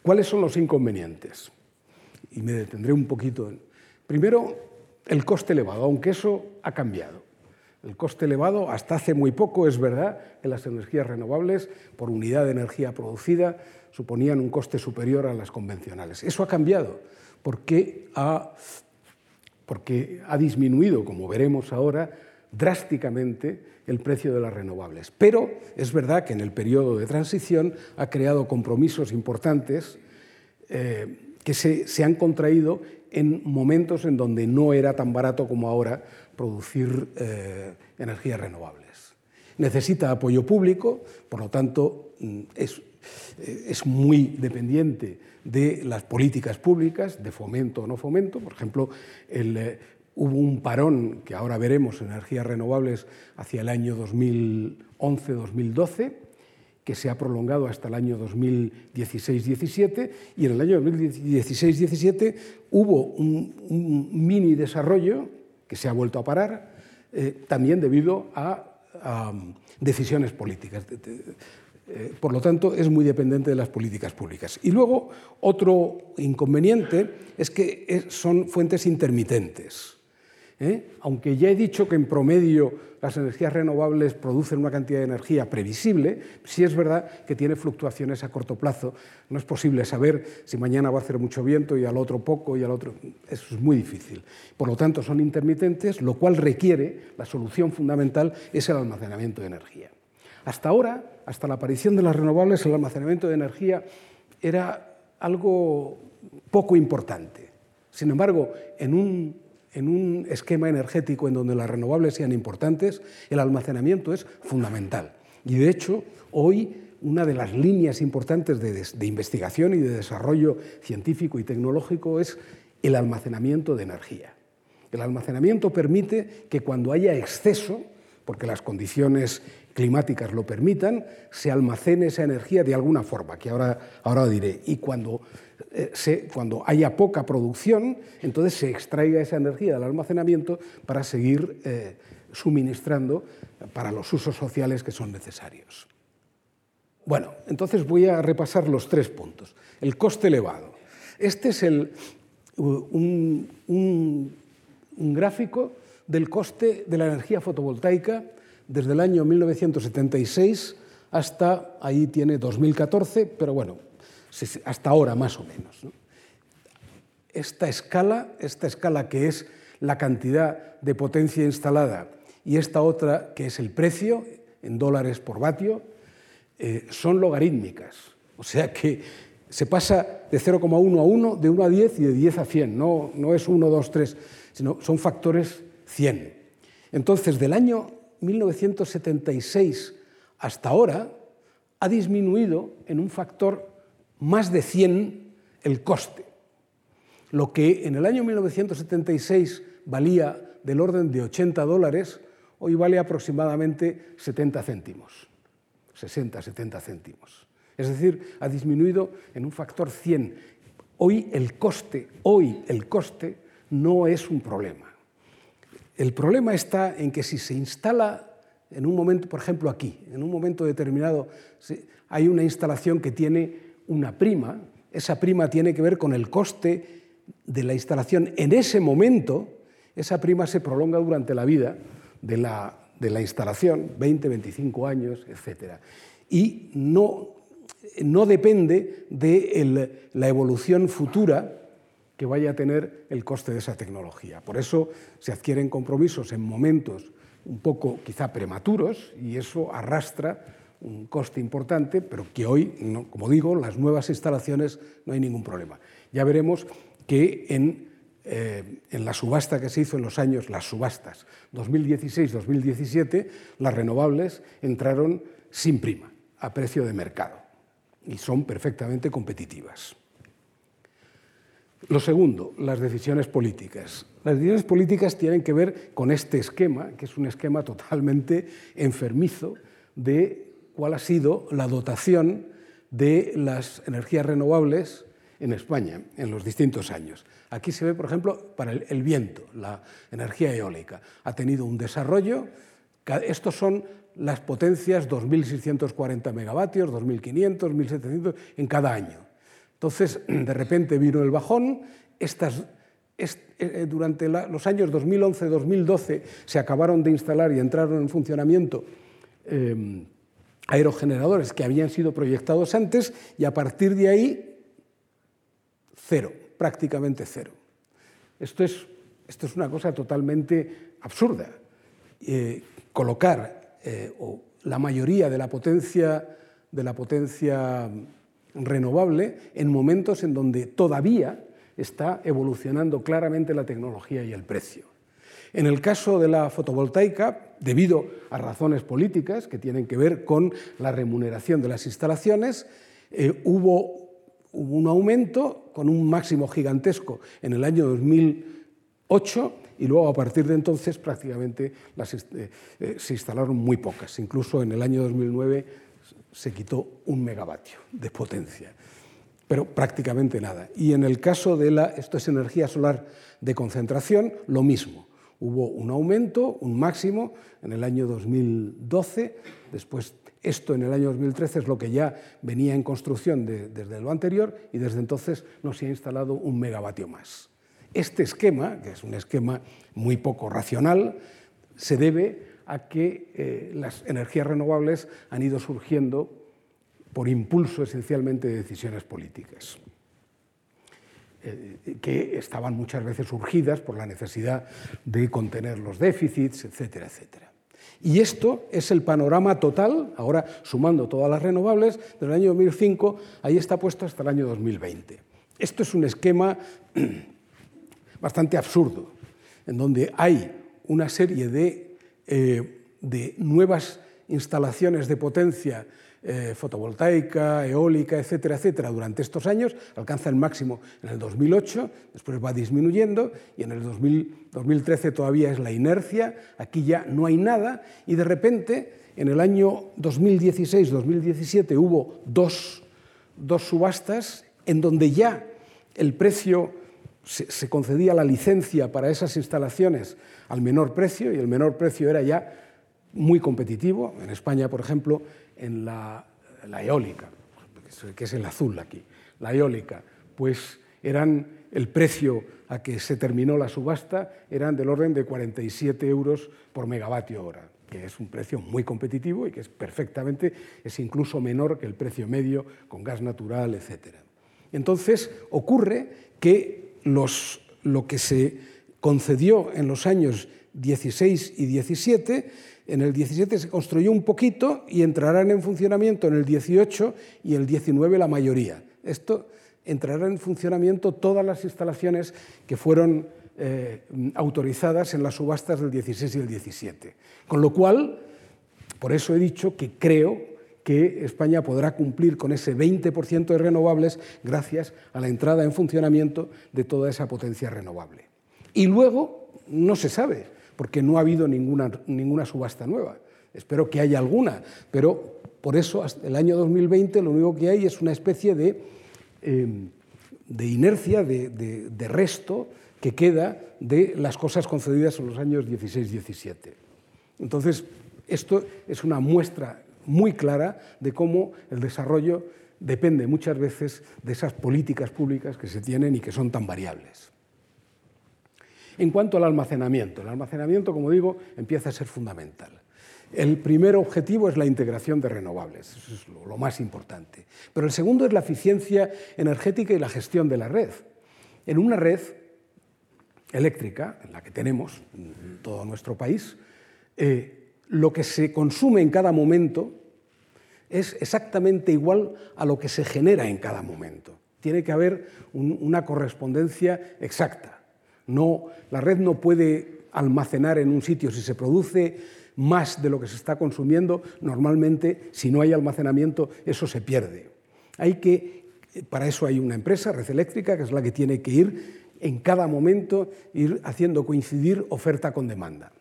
[0.00, 1.50] ¿Cuáles son los inconvenientes?
[2.34, 3.48] y me detendré un poquito.
[3.48, 3.60] En...
[4.06, 4.56] Primero,
[5.06, 7.22] el coste elevado, aunque eso ha cambiado.
[7.82, 12.44] El coste elevado, hasta hace muy poco, es verdad que las energías renovables, por unidad
[12.44, 13.58] de energía producida,
[13.90, 16.22] suponían un coste superior a las convencionales.
[16.22, 17.00] Eso ha cambiado
[17.42, 18.54] porque ha,
[19.66, 22.10] porque ha disminuido, como veremos ahora,
[22.50, 25.10] drásticamente el precio de las renovables.
[25.10, 29.98] Pero es verdad que en el periodo de transición ha creado compromisos importantes
[30.70, 32.80] eh, que se, han contraído
[33.10, 36.02] en momentos en donde no era tan barato como ahora
[36.34, 39.12] producir eh, energías renovables.
[39.58, 42.80] Necesita apoyo público, por lo tanto mm, es,
[43.38, 48.40] eh, es, muy dependiente de las políticas públicas, de fomento o no fomento.
[48.40, 48.88] Por ejemplo,
[49.28, 49.78] eh,
[50.16, 56.23] hubo un parón que ahora veremos en energías renovables hacia el año 2011-2012
[56.84, 62.34] que se ha prolongado hasta el año 2016-17 y en el año 2016-17
[62.70, 63.54] hubo un,
[64.12, 65.28] mini desarrollo
[65.66, 66.74] que se ha vuelto a parar,
[67.12, 68.70] eh, también debido a,
[69.80, 70.86] decisiones políticas.
[71.88, 74.60] Eh, por lo tanto, es muy dependiente de las políticas públicas.
[74.62, 79.96] Y luego, otro inconveniente es que son fuentes intermitentes.
[80.60, 80.96] ¿Eh?
[81.00, 85.50] Aunque ya he dicho que en promedio las energías renovables producen una cantidad de energía
[85.50, 88.94] previsible, sí es verdad que tiene fluctuaciones a corto plazo.
[89.28, 92.56] No es posible saber si mañana va a hacer mucho viento y al otro poco
[92.56, 92.94] y al otro.
[93.28, 94.24] Eso es muy difícil.
[94.56, 99.48] Por lo tanto, son intermitentes, lo cual requiere, la solución fundamental es el almacenamiento de
[99.48, 99.90] energía.
[100.46, 103.84] Hasta ahora, hasta la aparición de las renovables, el almacenamiento de energía
[104.40, 105.98] era algo
[106.50, 107.50] poco importante.
[107.90, 109.43] Sin embargo, en un
[109.74, 115.12] en un esquema energético en donde las renovables sean importantes, el almacenamiento es fundamental.
[115.44, 121.38] Y de hecho, hoy una de las líneas importantes de, investigación y de desarrollo científico
[121.38, 122.38] y tecnológico es
[122.82, 124.34] el almacenamiento de energía.
[124.90, 127.82] El almacenamiento permite que cuando haya exceso,
[128.24, 129.42] porque las condiciones
[129.74, 134.62] climáticas lo permitan, se almacene esa energía de alguna forma, que ahora, ahora diré.
[134.64, 135.20] Y cuando
[135.72, 141.96] eh, cuando haya poca producción, entonces se extraiga esa energía del almacenamiento para seguir eh,
[142.32, 143.24] suministrando
[143.72, 145.86] para los usos sociales que son necesarios.
[147.06, 149.54] Bueno, entonces voy a repasar los tres puntos.
[149.80, 150.74] El coste elevado.
[151.18, 151.62] Este es
[152.56, 153.48] un,
[154.96, 155.72] un gráfico
[156.06, 158.24] del coste de la energía fotovoltaica
[158.68, 160.76] desde el año 1976
[161.10, 163.78] hasta, ahí tiene 2014, pero bueno,
[164.64, 165.86] hasta ahora más o menos.
[167.32, 169.46] Esta escala, esta escala que es
[169.80, 172.08] la cantidad de potencia instalada
[172.44, 174.24] y esta otra que es el precio
[174.62, 175.82] en dólares por vatio,
[176.58, 177.96] eh, son logarítmicas.
[178.36, 179.02] O sea que
[179.48, 182.78] se pasa de 0,1 a 1, de 1 a 10 y de 10 a 100.
[182.78, 184.16] No, no es 1, 2, 3,
[184.52, 186.34] sino son factores 100.
[186.92, 189.94] Entonces, del año 1976
[190.38, 191.10] hasta ahora,
[191.80, 193.73] ha disminuido en un factor
[194.24, 196.24] más de 100 el coste.
[197.30, 202.20] Lo que en el año 1976 valía del orden de 80 dólares,
[202.58, 205.28] hoy vale aproximadamente 70 céntimos,
[205.92, 207.46] 60, 70 céntimos.
[207.76, 210.34] Es decir, ha disminuido en un factor 100.
[210.98, 213.36] Hoy el coste, hoy el coste
[213.70, 214.94] no es un problema.
[215.96, 218.30] El problema está en que si se instala
[218.70, 221.28] en un momento, por ejemplo aquí, en un momento determinado
[222.08, 224.60] hay una instalación que tiene una prima,
[224.92, 227.02] esa prima tiene que ver con el coste
[227.46, 229.48] de la instalación en ese momento,
[229.96, 231.76] esa prima se prolonga durante la vida
[232.22, 235.74] de la, de la instalación, 20, 25 años, etc.
[236.28, 237.28] Y no,
[238.02, 241.60] no depende de la evolución futura
[242.16, 244.40] que vaya a tener el coste de esa tecnología.
[244.40, 247.12] Por eso se adquieren compromisos en momentos
[247.44, 250.44] un poco quizá prematuros y eso arrastra
[250.80, 255.78] un coste importante, pero que hoy, como digo, las nuevas instalaciones no hay ningún problema.
[256.12, 256.66] Ya veremos
[257.06, 257.88] que en,
[258.24, 264.42] eh, en, la subasta que se hizo en los años, las subastas 2016-2017, las renovables
[264.62, 267.38] entraron sin prima, a precio de mercado,
[268.06, 269.96] y son perfectamente competitivas.
[271.88, 274.06] Lo segundo, las decisiones políticas.
[274.24, 279.54] Las decisiones políticas tienen que ver con este esquema, que es un esquema totalmente enfermizo
[279.94, 280.43] de
[280.74, 282.46] cuál ha sido la dotación
[282.90, 285.04] de las energías renovables
[285.40, 287.24] en España en los distintos años.
[287.50, 291.00] Aquí se ve, por ejemplo, para el, viento, la energía eólica.
[291.24, 292.46] Ha tenido un desarrollo,
[293.26, 293.84] estos son
[294.16, 299.18] las potencias 2.640 megavatios, 2.500, 1.700 en cada año.
[299.74, 301.82] Entonces, de repente vino el bajón,
[302.18, 303.26] eh,
[303.58, 308.84] eh, durante los años 2011-2012 se acabaron de instalar y entraron en funcionamiento
[309.44, 310.06] em,
[310.66, 314.56] aerogeneradores que habían sido proyectados antes y a partir de ahí,
[315.94, 317.52] cero, prácticamente cero.
[318.40, 318.86] Esto es,
[319.28, 321.48] esto es una cosa totalmente absurda.
[322.20, 323.78] Eh, colocar
[324.62, 326.26] la mayoría de la potencia,
[326.72, 327.90] de la potencia
[328.54, 331.44] renovable en momentos en donde todavía
[331.76, 334.93] está evolucionando claramente la tecnología y el precio.
[335.54, 340.52] En el caso de la fotovoltaica, debido a razones políticas que tienen que ver con
[340.80, 342.66] la remuneración de las instalaciones,
[343.12, 344.04] eh, hubo,
[344.50, 350.54] un aumento con un máximo gigantesco en el año 2008 y luego a partir de
[350.54, 354.18] entonces prácticamente eh, eh, se instalaron muy pocas.
[354.18, 355.66] Incluso en el año 2009
[356.30, 358.72] se quitó un megavatio de potencia,
[359.48, 360.68] pero prácticamente nada.
[360.76, 363.06] Y en el caso de la, esto es energía solar
[363.40, 365.03] de concentración, lo mismo.
[365.40, 369.36] Hubo un aumento, un máximo en el año 2012,
[369.72, 374.10] después esto en el año 2013 es lo que ya venía en construcción desde lo
[374.10, 377.50] anterior y desde entonces no se ha instalado un megavatio más.
[377.94, 379.62] Este esquema, que es un esquema
[379.94, 381.18] muy poco racional,
[381.76, 386.44] se debe a que eh, las energías renovables han ido surgiendo
[387.12, 389.78] por impulso esencialmente de decisiones políticas,
[392.00, 394.66] que estaban muchas veces urgidas por la necesidad
[395.04, 397.52] de contener los déficits, etcétera, etcétera.
[398.02, 403.56] Y esto es el panorama total, ahora sumando todas las renovables, del año 2005, ahí
[403.56, 405.20] está puesto hasta el año 2020.
[405.58, 406.58] Esto es un esquema
[408.20, 409.12] bastante absurdo,
[409.66, 410.50] en donde hay
[410.86, 415.86] una serie de eh, de nuevas instalaciones de potencia
[416.24, 422.42] eh, fotovoltaica, eólica, etcétera, etcétera, durante estos años, alcanza el máximo en el 2008, después
[422.42, 427.82] va disminuyendo y en el 2013 todavía es la inercia, aquí ya no hay nada
[428.06, 432.82] y de repente en el año 2016-2017 hubo dos,
[433.36, 435.44] dos subastas en donde ya
[435.94, 436.72] el precio
[437.24, 440.16] se, concedía la licencia para esas instalaciones
[440.48, 442.60] al menor precio y el menor precio era ya
[443.12, 444.14] muy competitivo.
[444.20, 445.22] En España, por ejemplo,
[445.56, 446.26] en la,
[446.80, 447.30] eólica,
[448.14, 449.02] que es el azul aquí,
[449.40, 450.02] la eólica,
[450.34, 456.06] pues eran el precio a que se terminó la subasta eran del orden de 47
[456.08, 460.98] euros por megavatio hora, que es un precio muy competitivo y que es perfectamente, es
[460.98, 464.16] incluso menor que el precio medio con gas natural, etc.
[464.72, 466.08] Entonces ocurre
[466.40, 468.58] que los, lo que se
[469.00, 472.50] concedió en los años 16 y 17,
[472.86, 477.54] en el 17 se construyó un poquito y entrarán en funcionamiento en el 18 y
[477.54, 478.82] el 19 la mayoría.
[479.02, 479.48] Esto
[479.84, 482.34] entrarán en funcionamiento todas las instalaciones
[482.66, 484.02] que fueron eh,
[484.34, 487.14] autorizadas en las subastas del 16 y el 17.
[487.46, 488.18] Con lo cual,
[488.98, 494.18] por eso he dicho que creo que España podrá cumplir con ese 20% de renovables
[494.42, 498.26] gracias a la entrada en funcionamiento de toda esa potencia renovable.
[498.74, 503.18] Y luego no se sabe, porque no ha habido ninguna, ninguna subasta nueva.
[503.52, 507.86] Espero que haya alguna, pero por eso hasta el año 2020 lo único que hay
[507.86, 508.94] es una especie de
[509.44, 509.90] Em,
[510.48, 512.68] de inercia, de, resto
[513.00, 516.54] que queda de las cosas concedidas en los años 16-17.
[517.38, 517.84] Entonces,
[518.28, 522.44] esto es una muestra muy clara de cómo el desarrollo
[522.78, 527.32] depende muchas veces de esas políticas públicas que se tienen y que son tan variables.
[528.98, 532.80] En cuanto al almacenamiento, el almacenamiento, como digo, empieza a ser fundamental.
[533.32, 537.46] El primer objetivo es la integración de renovables, eso es lo, más importante.
[537.72, 540.90] Pero el segundo es la eficiencia energética y la gestión de la red.
[541.66, 542.20] En una red
[543.52, 546.56] eléctrica, en la que tenemos en todo nuestro país,
[547.16, 549.92] eh, lo que se consume en cada momento
[550.88, 554.38] es exactamente igual a lo que se genera en cada momento.
[554.60, 557.83] Tiene que haber una correspondencia exacta.
[558.26, 562.16] No, la red no puede almacenar en un sitio si se produce
[562.56, 567.50] más de lo que se está consumiendo, normalmente, si no hay almacenamiento, eso se pierde.
[567.98, 568.64] Hay que,
[569.08, 572.38] para eso hay una empresa, Red Eléctrica, que es la que tiene que ir en
[572.38, 575.92] cada momento, ir haciendo coincidir oferta con demanda.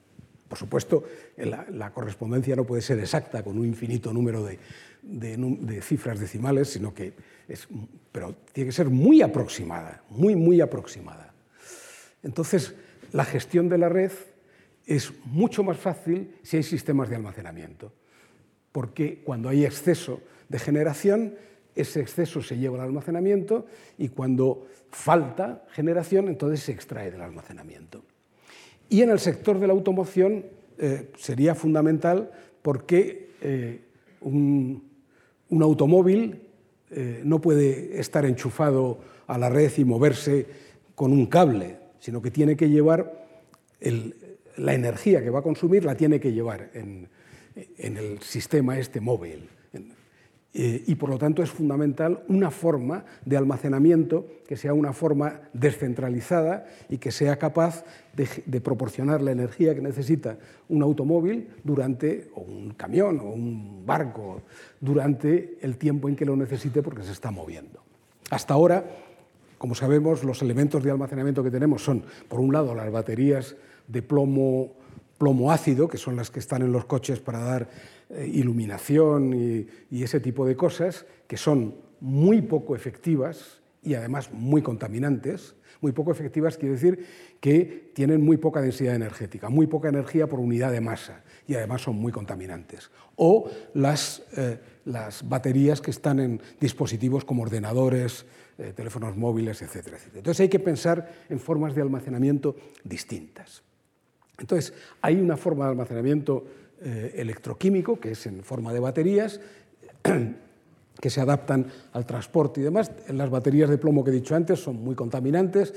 [0.48, 1.04] Por supuesto,
[1.38, 7.14] la, correspondencia no puede ser exacta con un infinito número de, cifras decimales, sino que
[8.12, 11.33] pero tiene que ser muy aproximada, muy, muy aproximada.
[12.24, 12.76] Entonces,
[13.12, 14.12] la gestión de la red
[14.86, 17.94] es mucho más fácil si hay sistemas de almacenamiento,
[18.72, 21.36] porque cuando hay exceso de generación,
[21.76, 23.66] ese exceso se lleva al almacenamiento
[23.98, 28.04] y cuando falta generación, entonces se extrae del almacenamiento.
[28.90, 30.46] Y en el sector de la automoción
[30.78, 32.32] eh, sería fundamental
[32.62, 33.82] porque eh,
[34.22, 34.84] un,
[35.62, 36.42] automóvil
[36.90, 40.46] eh, no puede estar enchufado a la red y moverse
[40.96, 43.30] con un cable, sino que tiene que llevar
[44.58, 47.08] la energía que va a consumir la tiene que llevar en,
[47.78, 49.48] el sistema este móvil.
[50.54, 55.44] Eh, y por lo tanto es fundamental una forma de almacenamiento que sea una forma
[55.54, 60.38] descentralizada y que sea capaz de, proporcionar la energía que necesita
[60.68, 64.42] un automóvil durante, o un camión o un barco,
[64.82, 67.82] durante el tiempo en que lo necesite porque se está moviendo.
[68.30, 68.84] Hasta ahora,
[69.64, 73.56] como sabemos, los elementos de almacenamiento que tenemos son, por un lado, las baterías
[73.88, 74.74] de plomo,
[75.18, 77.70] plomo ácido, que son las que están en los coches para dar
[78.10, 79.34] eh, iluminación
[79.90, 85.56] y, ese tipo de cosas, que son muy poco efectivas y además muy contaminantes.
[85.80, 87.08] Muy poco efectivas quiere decir
[87.40, 91.84] que tienen muy poca densidad energética, muy poca energía por unidad de masa y además
[91.84, 92.92] son muy contaminantes.
[93.16, 98.26] O las, eh, las baterías que están en dispositivos como ordenadores,
[98.58, 100.20] eh, teléfonos móviles, etcétera, etcétera.
[100.20, 103.64] Entonces hay que pensar en formas de almacenamiento distintas.
[104.38, 106.46] Entonces, hay una forma de almacenamiento
[106.82, 109.40] eh, electroquímico, que es en forma de baterías,
[111.00, 112.92] que se adaptan al transporte y demás.
[113.10, 115.74] Las baterías de plomo que he dicho antes son muy contaminantes,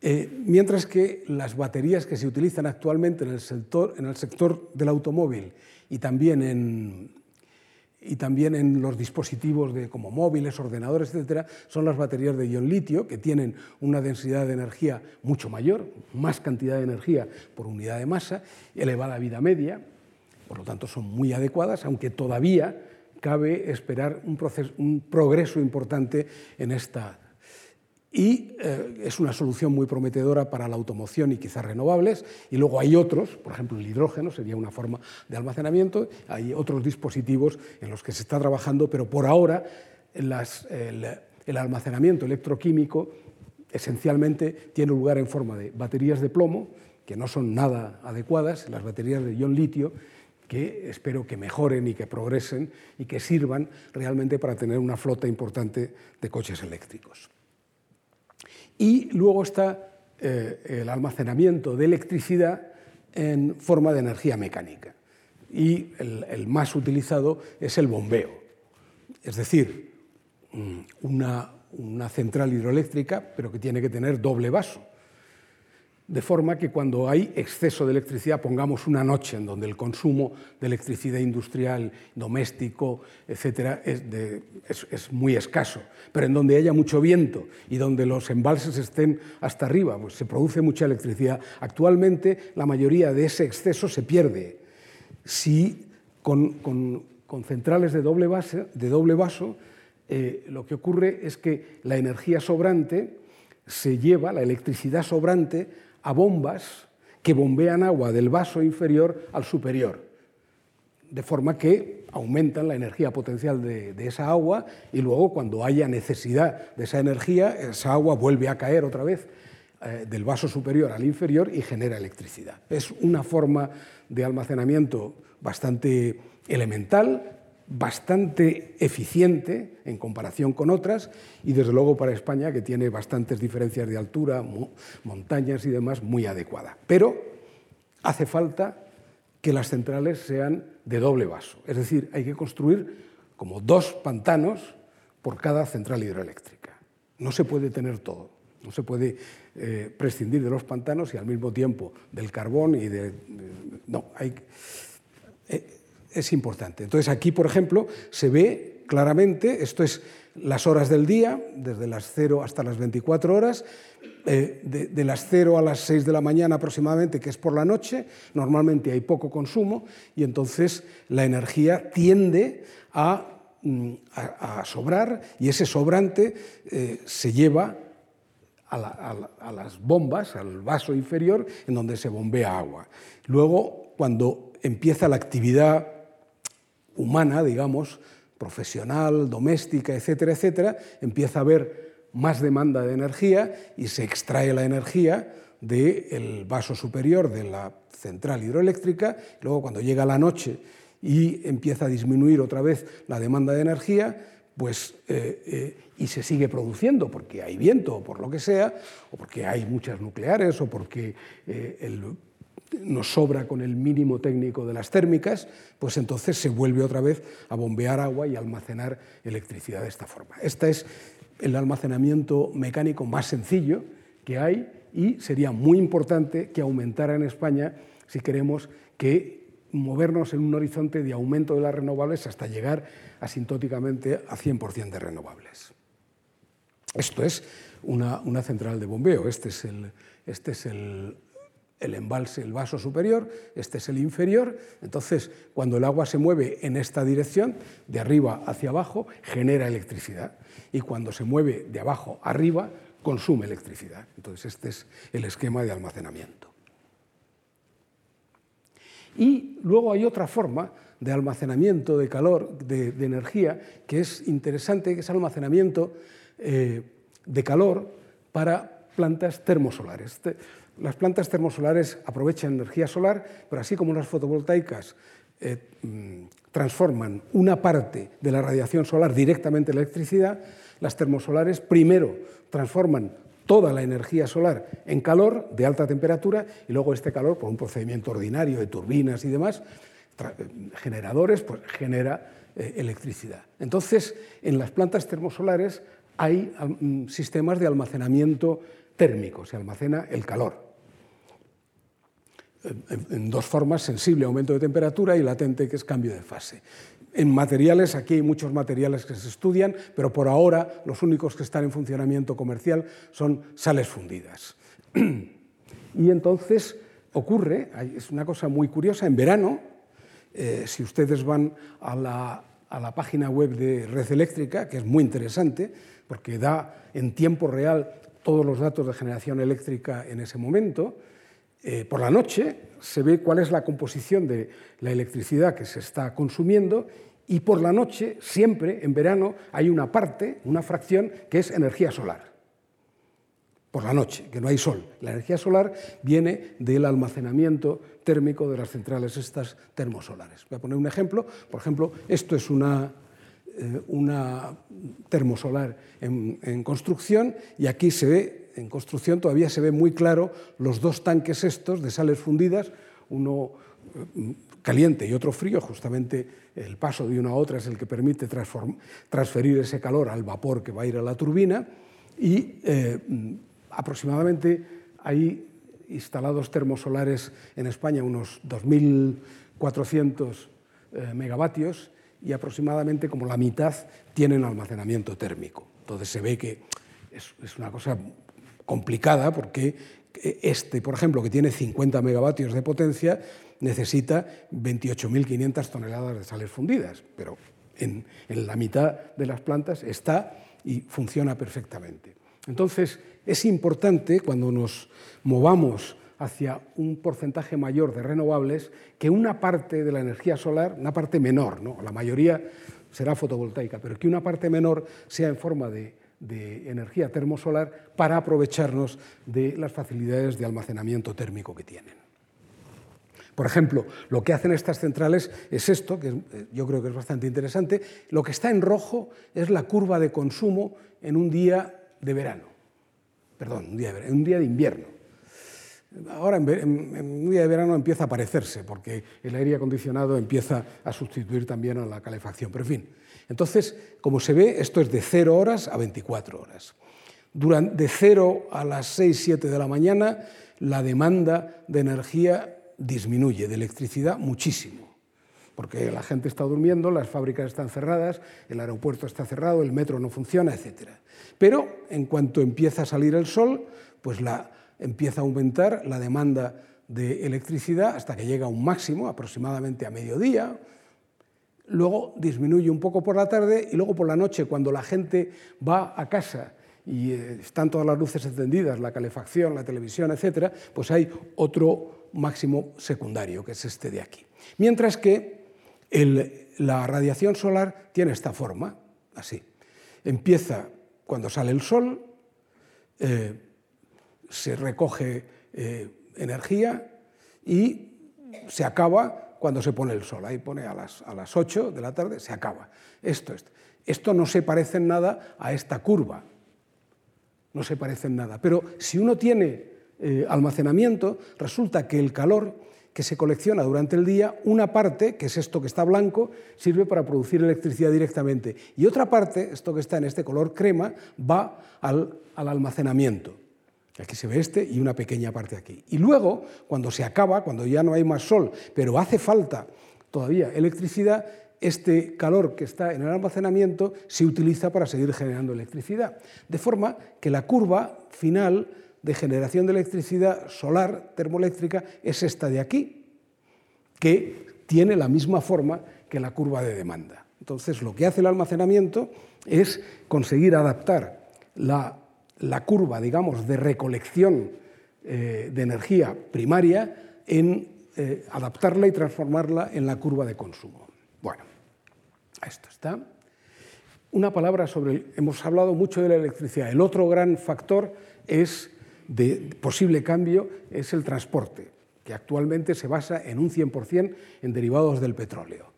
[0.00, 4.70] eh, mientras que las baterías que se utilizan actualmente en el sector, en el sector
[4.74, 5.52] del automóvil
[5.90, 7.17] y también en,
[8.00, 12.68] y también en los dispositivos de, como móviles, ordenadores, etcétera, son las baterías de ion
[12.68, 17.98] litio, que tienen una densidad de energía mucho mayor, más cantidad de energía por unidad
[17.98, 18.42] de masa,
[18.74, 19.80] elevada vida media,
[20.46, 22.76] por lo tanto son muy adecuadas, aunque todavía
[23.20, 24.38] cabe esperar un,
[24.78, 27.18] un progreso importante en esta
[28.10, 32.24] y eh, es una solución muy prometedora para la automoción y quizás renovables.
[32.50, 36.82] Y luego hay otros, por ejemplo el hidrógeno sería una forma de almacenamiento, hay otros
[36.82, 39.64] dispositivos en los que se está trabajando, pero por ahora
[40.14, 40.32] el,
[41.46, 43.10] el almacenamiento electroquímico
[43.70, 46.68] esencialmente tiene lugar en forma de baterías de plomo,
[47.04, 49.92] que no son nada adecuadas, las baterías de ion litio,
[50.46, 55.28] que espero que mejoren y que progresen y que sirvan realmente para tener una flota
[55.28, 57.30] importante de coches eléctricos.
[58.76, 62.72] Y luego está eh, el almacenamiento de electricidad
[63.14, 64.94] en forma de energía mecánica.
[65.50, 68.30] Y el, más utilizado es el bombeo.
[69.22, 69.92] Es decir,
[70.52, 74.88] mm, una central hidroeléctrica, pero que tiene que tener doble vaso
[76.08, 80.32] de forma que cuando hay exceso de electricidad, pongamos una noche en donde el consumo
[80.58, 87.76] de electricidad industrial, doméstico, etcétera, es, muy escaso, pero en donde haya mucho viento y
[87.76, 91.40] donde los embalses estén hasta arriba, pues se produce mucha electricidad.
[91.60, 94.60] Actualmente la mayoría de ese exceso se pierde.
[95.26, 95.88] Si
[96.22, 97.04] con,
[97.46, 99.58] centrales de doble, base, de doble vaso,
[100.08, 103.18] eh, lo que ocurre es que la energía sobrante
[103.66, 105.68] se lleva, la electricidad sobrante,
[106.08, 106.88] a bombas
[107.20, 110.00] que bombean agua del vaso inferior al superior,
[111.10, 116.74] de forma que aumentan la energía potencial de, esa agua y luego cuando haya necesidad
[116.76, 119.28] de esa energía, esa agua vuelve a caer otra vez
[119.82, 122.56] eh, del vaso superior al inferior y genera electricidad.
[122.70, 123.68] Es una forma
[124.08, 126.18] de almacenamiento bastante
[126.48, 127.37] elemental,
[127.68, 131.10] bastante eficiente en comparación con otras
[131.44, 134.42] y desde luego para España, que tiene bastantes diferencias de altura,
[135.04, 136.78] montañas y demás, muy adecuada.
[136.86, 137.16] Pero
[138.02, 138.84] hace falta
[139.40, 144.74] que las centrales sean de doble vaso, es decir, hay que construir como dos pantanos
[145.22, 146.78] por cada central hidroeléctrica.
[147.18, 148.30] No se puede tener todo,
[148.62, 149.16] no se puede
[149.54, 153.12] eh, prescindir de los pantanos y al mismo tiempo del carbón y de...
[153.86, 154.34] no, hay...
[155.48, 155.77] Eh,
[156.12, 156.84] es importante.
[156.84, 160.02] Entonces aquí, por ejemplo, se ve claramente, esto es
[160.34, 163.64] las horas del día, desde las 0 hasta las 24 horas,
[164.26, 167.64] eh, de, las 0 a las 6 de la mañana aproximadamente, que es por la
[167.64, 173.94] noche, normalmente hay poco consumo y entonces la energía tiende a, mm,
[174.64, 176.34] sobrar y ese sobrante
[176.70, 177.76] eh, se lleva
[178.70, 182.86] a, las bombas, al vaso inferior, en donde se bombea agua.
[183.26, 185.97] Luego, cuando empieza la actividad
[186.98, 188.00] humana, digamos,
[188.36, 194.64] profesional, doméstica, etcétera, etcétera, empieza a haber más demanda de energía y se extrae la
[194.64, 199.16] energía del vaso superior de la central hidroeléctrica.
[199.40, 200.58] Luego, cuando llega la noche
[201.02, 204.16] y empieza a disminuir otra vez la demanda de energía,
[204.56, 208.74] pues, eh, eh, y se sigue produciendo porque hay viento o por lo que sea,
[209.10, 211.14] o porque hay muchas nucleares o porque
[211.46, 212.16] eh, el
[212.80, 217.22] nos sobra con el mínimo técnico de las térmicas, pues entonces se vuelve otra vez
[217.48, 220.36] a bombear agua y almacenar electricidad de esta forma.
[220.42, 220.86] Este es
[221.40, 223.84] el almacenamiento mecánico más sencillo
[224.24, 227.74] que hay y sería muy importante que aumentara en España
[228.06, 232.84] si queremos que movernos en un horizonte de aumento de las renovables hasta llegar
[233.20, 235.72] asintóticamente a 100% de renovables.
[236.94, 237.44] Esto es
[237.82, 239.92] una, una, central de bombeo, este es el,
[240.26, 241.16] este es el
[241.80, 246.58] el embalse, el vaso superior, este es el inferior, entonces cuando el agua se mueve
[246.66, 250.38] en esta dirección, de arriba hacia abajo, genera electricidad
[250.72, 252.70] y cuando se mueve de abajo arriba,
[253.02, 254.06] consume electricidad.
[254.16, 256.48] Entonces este es el esquema de almacenamiento.
[259.16, 265.00] Y luego hay otra forma de almacenamiento de calor, de, energía, que es interesante, que
[265.00, 265.92] es almacenamiento
[266.38, 266.82] eh,
[267.24, 267.94] de calor
[268.32, 270.14] para plantas termosolares.
[270.14, 270.36] Este,
[270.80, 274.96] las plantas termosolares aprovechan energía solar, pero así como las fotovoltaicas
[275.40, 280.40] eh, mm, transforman una parte de la radiación solar directamente en electricidad,
[280.80, 282.16] las termosolares primero
[282.50, 283.12] transforman
[283.46, 287.56] toda la energía solar en calor de alta temperatura y luego este calor, por un
[287.56, 289.62] procedimiento ordinario de turbinas y demás,
[290.74, 293.42] generadores, pues genera eh, electricidad.
[293.60, 295.82] Entonces, en las plantas termosolares
[296.16, 298.60] hay mm, sistemas de almacenamiento
[298.98, 300.68] térmico, se almacena el calor
[303.10, 306.62] en dos formas, sensible aumento de temperatura y latente, que es cambio de fase.
[307.14, 311.42] En materiales, aquí hay muchos materiales que se estudian, pero por ahora los únicos que
[311.42, 314.56] están en funcionamiento comercial son sales fundidas.
[315.94, 316.76] Y entonces
[317.14, 319.58] ocurre, es una cosa muy curiosa, en verano,
[320.32, 324.84] eh, si ustedes van a la, a la página web de Red Eléctrica, que es
[324.84, 325.72] muy interesante,
[326.06, 327.90] porque da en tiempo real
[328.28, 330.98] todos los datos de generación eléctrica en ese momento,
[331.62, 334.50] eh, por la noche se ve cuál es la composición de
[334.80, 336.88] la electricidad que se está consumiendo
[337.26, 341.90] y por la noche, siempre en verano, hay una parte, una fracción que es energía
[341.90, 342.30] solar.
[343.70, 344.84] Por la noche, que no hay sol.
[345.00, 345.72] La energía solar
[346.02, 350.44] viene del almacenamiento térmico de las centrales estas termosolares.
[350.50, 351.24] Voy a poner un ejemplo.
[351.50, 352.92] Por ejemplo, esto es una
[353.88, 354.56] una
[355.08, 360.32] termosolar en, en, construcción y aquí se ve, en construcción todavía se ve muy claro
[360.58, 362.70] los dos tanques estos de sales fundidas,
[363.10, 363.52] uno
[363.94, 367.86] eh, caliente y otro frío, justamente el paso de una a otra es el que
[367.86, 368.28] permite
[369.08, 371.66] transferir ese calor al vapor que va a ir a la turbina
[372.18, 372.98] y eh,
[373.70, 374.66] aproximadamente
[375.04, 375.46] hay
[375.88, 380.48] instalados termosolares en España unos 2.400
[380.92, 381.90] eh, megavatios
[382.22, 383.74] y aproximadamente como la mitad
[384.14, 385.66] tienen almacenamiento térmico.
[385.80, 386.62] Entonces se ve que
[387.10, 387.96] es, es una cosa
[388.66, 389.76] complicada porque
[390.22, 393.20] este, por ejemplo, que tiene 50 megavatios de potencia,
[393.60, 397.36] necesita 28.500 toneladas de sales fundidas, pero
[397.76, 402.14] en, en, la mitad de las plantas está y funciona perfectamente.
[402.46, 404.88] Entonces, es importante cuando nos
[405.22, 410.92] movamos hacia un porcentaje mayor de renovables que una parte de la energía solar, una
[410.92, 411.78] parte menor, ¿no?
[411.82, 412.42] la mayoría
[412.90, 418.98] será fotovoltaica, pero que una parte menor sea en forma de, energía termosolar para aprovecharnos
[419.24, 421.94] de las facilidades de almacenamiento térmico que tienen.
[423.36, 426.94] Por ejemplo, lo que hacen estas centrales es esto, que eh, yo creo que es
[426.94, 427.80] bastante interesante.
[428.10, 432.48] Lo que está en rojo es la curva de consumo en un día de verano.
[433.38, 434.97] Perdón, un un día de invierno.
[436.10, 440.92] Ahora, en, un día de verano empieza a parecerse, porque el aire acondicionado empieza a
[440.92, 442.52] sustituir también a la calefacción.
[442.52, 442.88] Pero, en fin,
[443.28, 446.74] entonces, como se ve, esto es de 0 horas a 24 horas.
[447.32, 450.18] Durante, de 0 a las 6, 7 de la mañana,
[450.58, 454.94] la demanda de energía disminuye de electricidad muchísimo,
[455.54, 459.98] porque la gente está durmiendo, las fábricas están cerradas, el aeropuerto está cerrado, el metro
[459.98, 460.90] no funciona, etc.
[461.38, 463.66] Pero en cuanto empieza a salir el sol,
[464.02, 469.08] pues la, empieza a aumentar la demanda de electricidad hasta que llega a un máximo,
[469.08, 470.58] aproximadamente a mediodía,
[471.66, 475.30] luego disminuye un poco por la tarde y luego por la noche, cuando la gente
[475.66, 476.54] va a casa
[476.86, 482.08] y eh, están todas las luces encendidas, la calefacción, la televisión, etcétera, pues hay otro
[482.14, 484.24] máximo secundario, que es este de aquí.
[484.56, 485.38] Mientras que
[486.58, 488.76] la radiación solar tiene esta forma,
[489.14, 489.42] así.
[490.04, 490.68] Empieza
[491.06, 492.04] cuando sale el sol,
[492.98, 493.47] eh,
[494.28, 496.90] se recoge eh, energía
[497.44, 497.92] y
[498.48, 500.24] se acaba cuando se pone el sol.
[500.24, 502.70] Ahí pone a las, a las 8 de la tarde, se acaba.
[503.02, 503.34] Esto,
[503.86, 504.14] esto.
[504.14, 506.24] no se parece en nada a esta curva.
[507.52, 508.40] No se parece en nada.
[508.40, 509.64] Pero si uno tiene
[510.00, 512.54] eh, almacenamiento, resulta que el calor
[512.92, 516.84] que se colecciona durante el día, una parte, que es esto que está blanco, sirve
[516.84, 518.56] para producir electricidad directamente.
[518.76, 523.47] Y otra parte, esto que está en este color crema, va al, al almacenamiento.
[523.98, 525.84] Aquí se ve este y una pequeña parte aquí.
[525.88, 529.66] Y luego, cuando se acaba, cuando ya no hay más sol, pero hace falta
[530.10, 531.24] todavía electricidad,
[531.60, 536.18] este calor que está en el almacenamiento se utiliza para seguir generando electricidad.
[536.48, 538.68] De forma que la curva final
[539.02, 543.04] de generación de electricidad solar termoeléctrica es esta de aquí,
[543.98, 547.24] que tiene la misma forma que la curva de demanda.
[547.40, 549.10] Entonces, lo que hace el almacenamiento
[549.46, 551.96] es conseguir adaptar la,
[552.64, 554.50] curva, digamos, de recolección
[555.04, 560.86] eh, de energía primaria en eh, adaptarla y transformarla en la curva de consumo.
[561.20, 561.44] Bueno,
[562.46, 562.98] esto está.
[564.10, 566.70] Una palabra sobre, hemos hablado mucho de la electricidad.
[566.70, 567.92] El otro gran factor
[568.26, 568.70] es
[569.08, 571.70] de posible cambio es el transporte,
[572.04, 575.72] que actualmente se basa en un 100% en derivados del petróleo.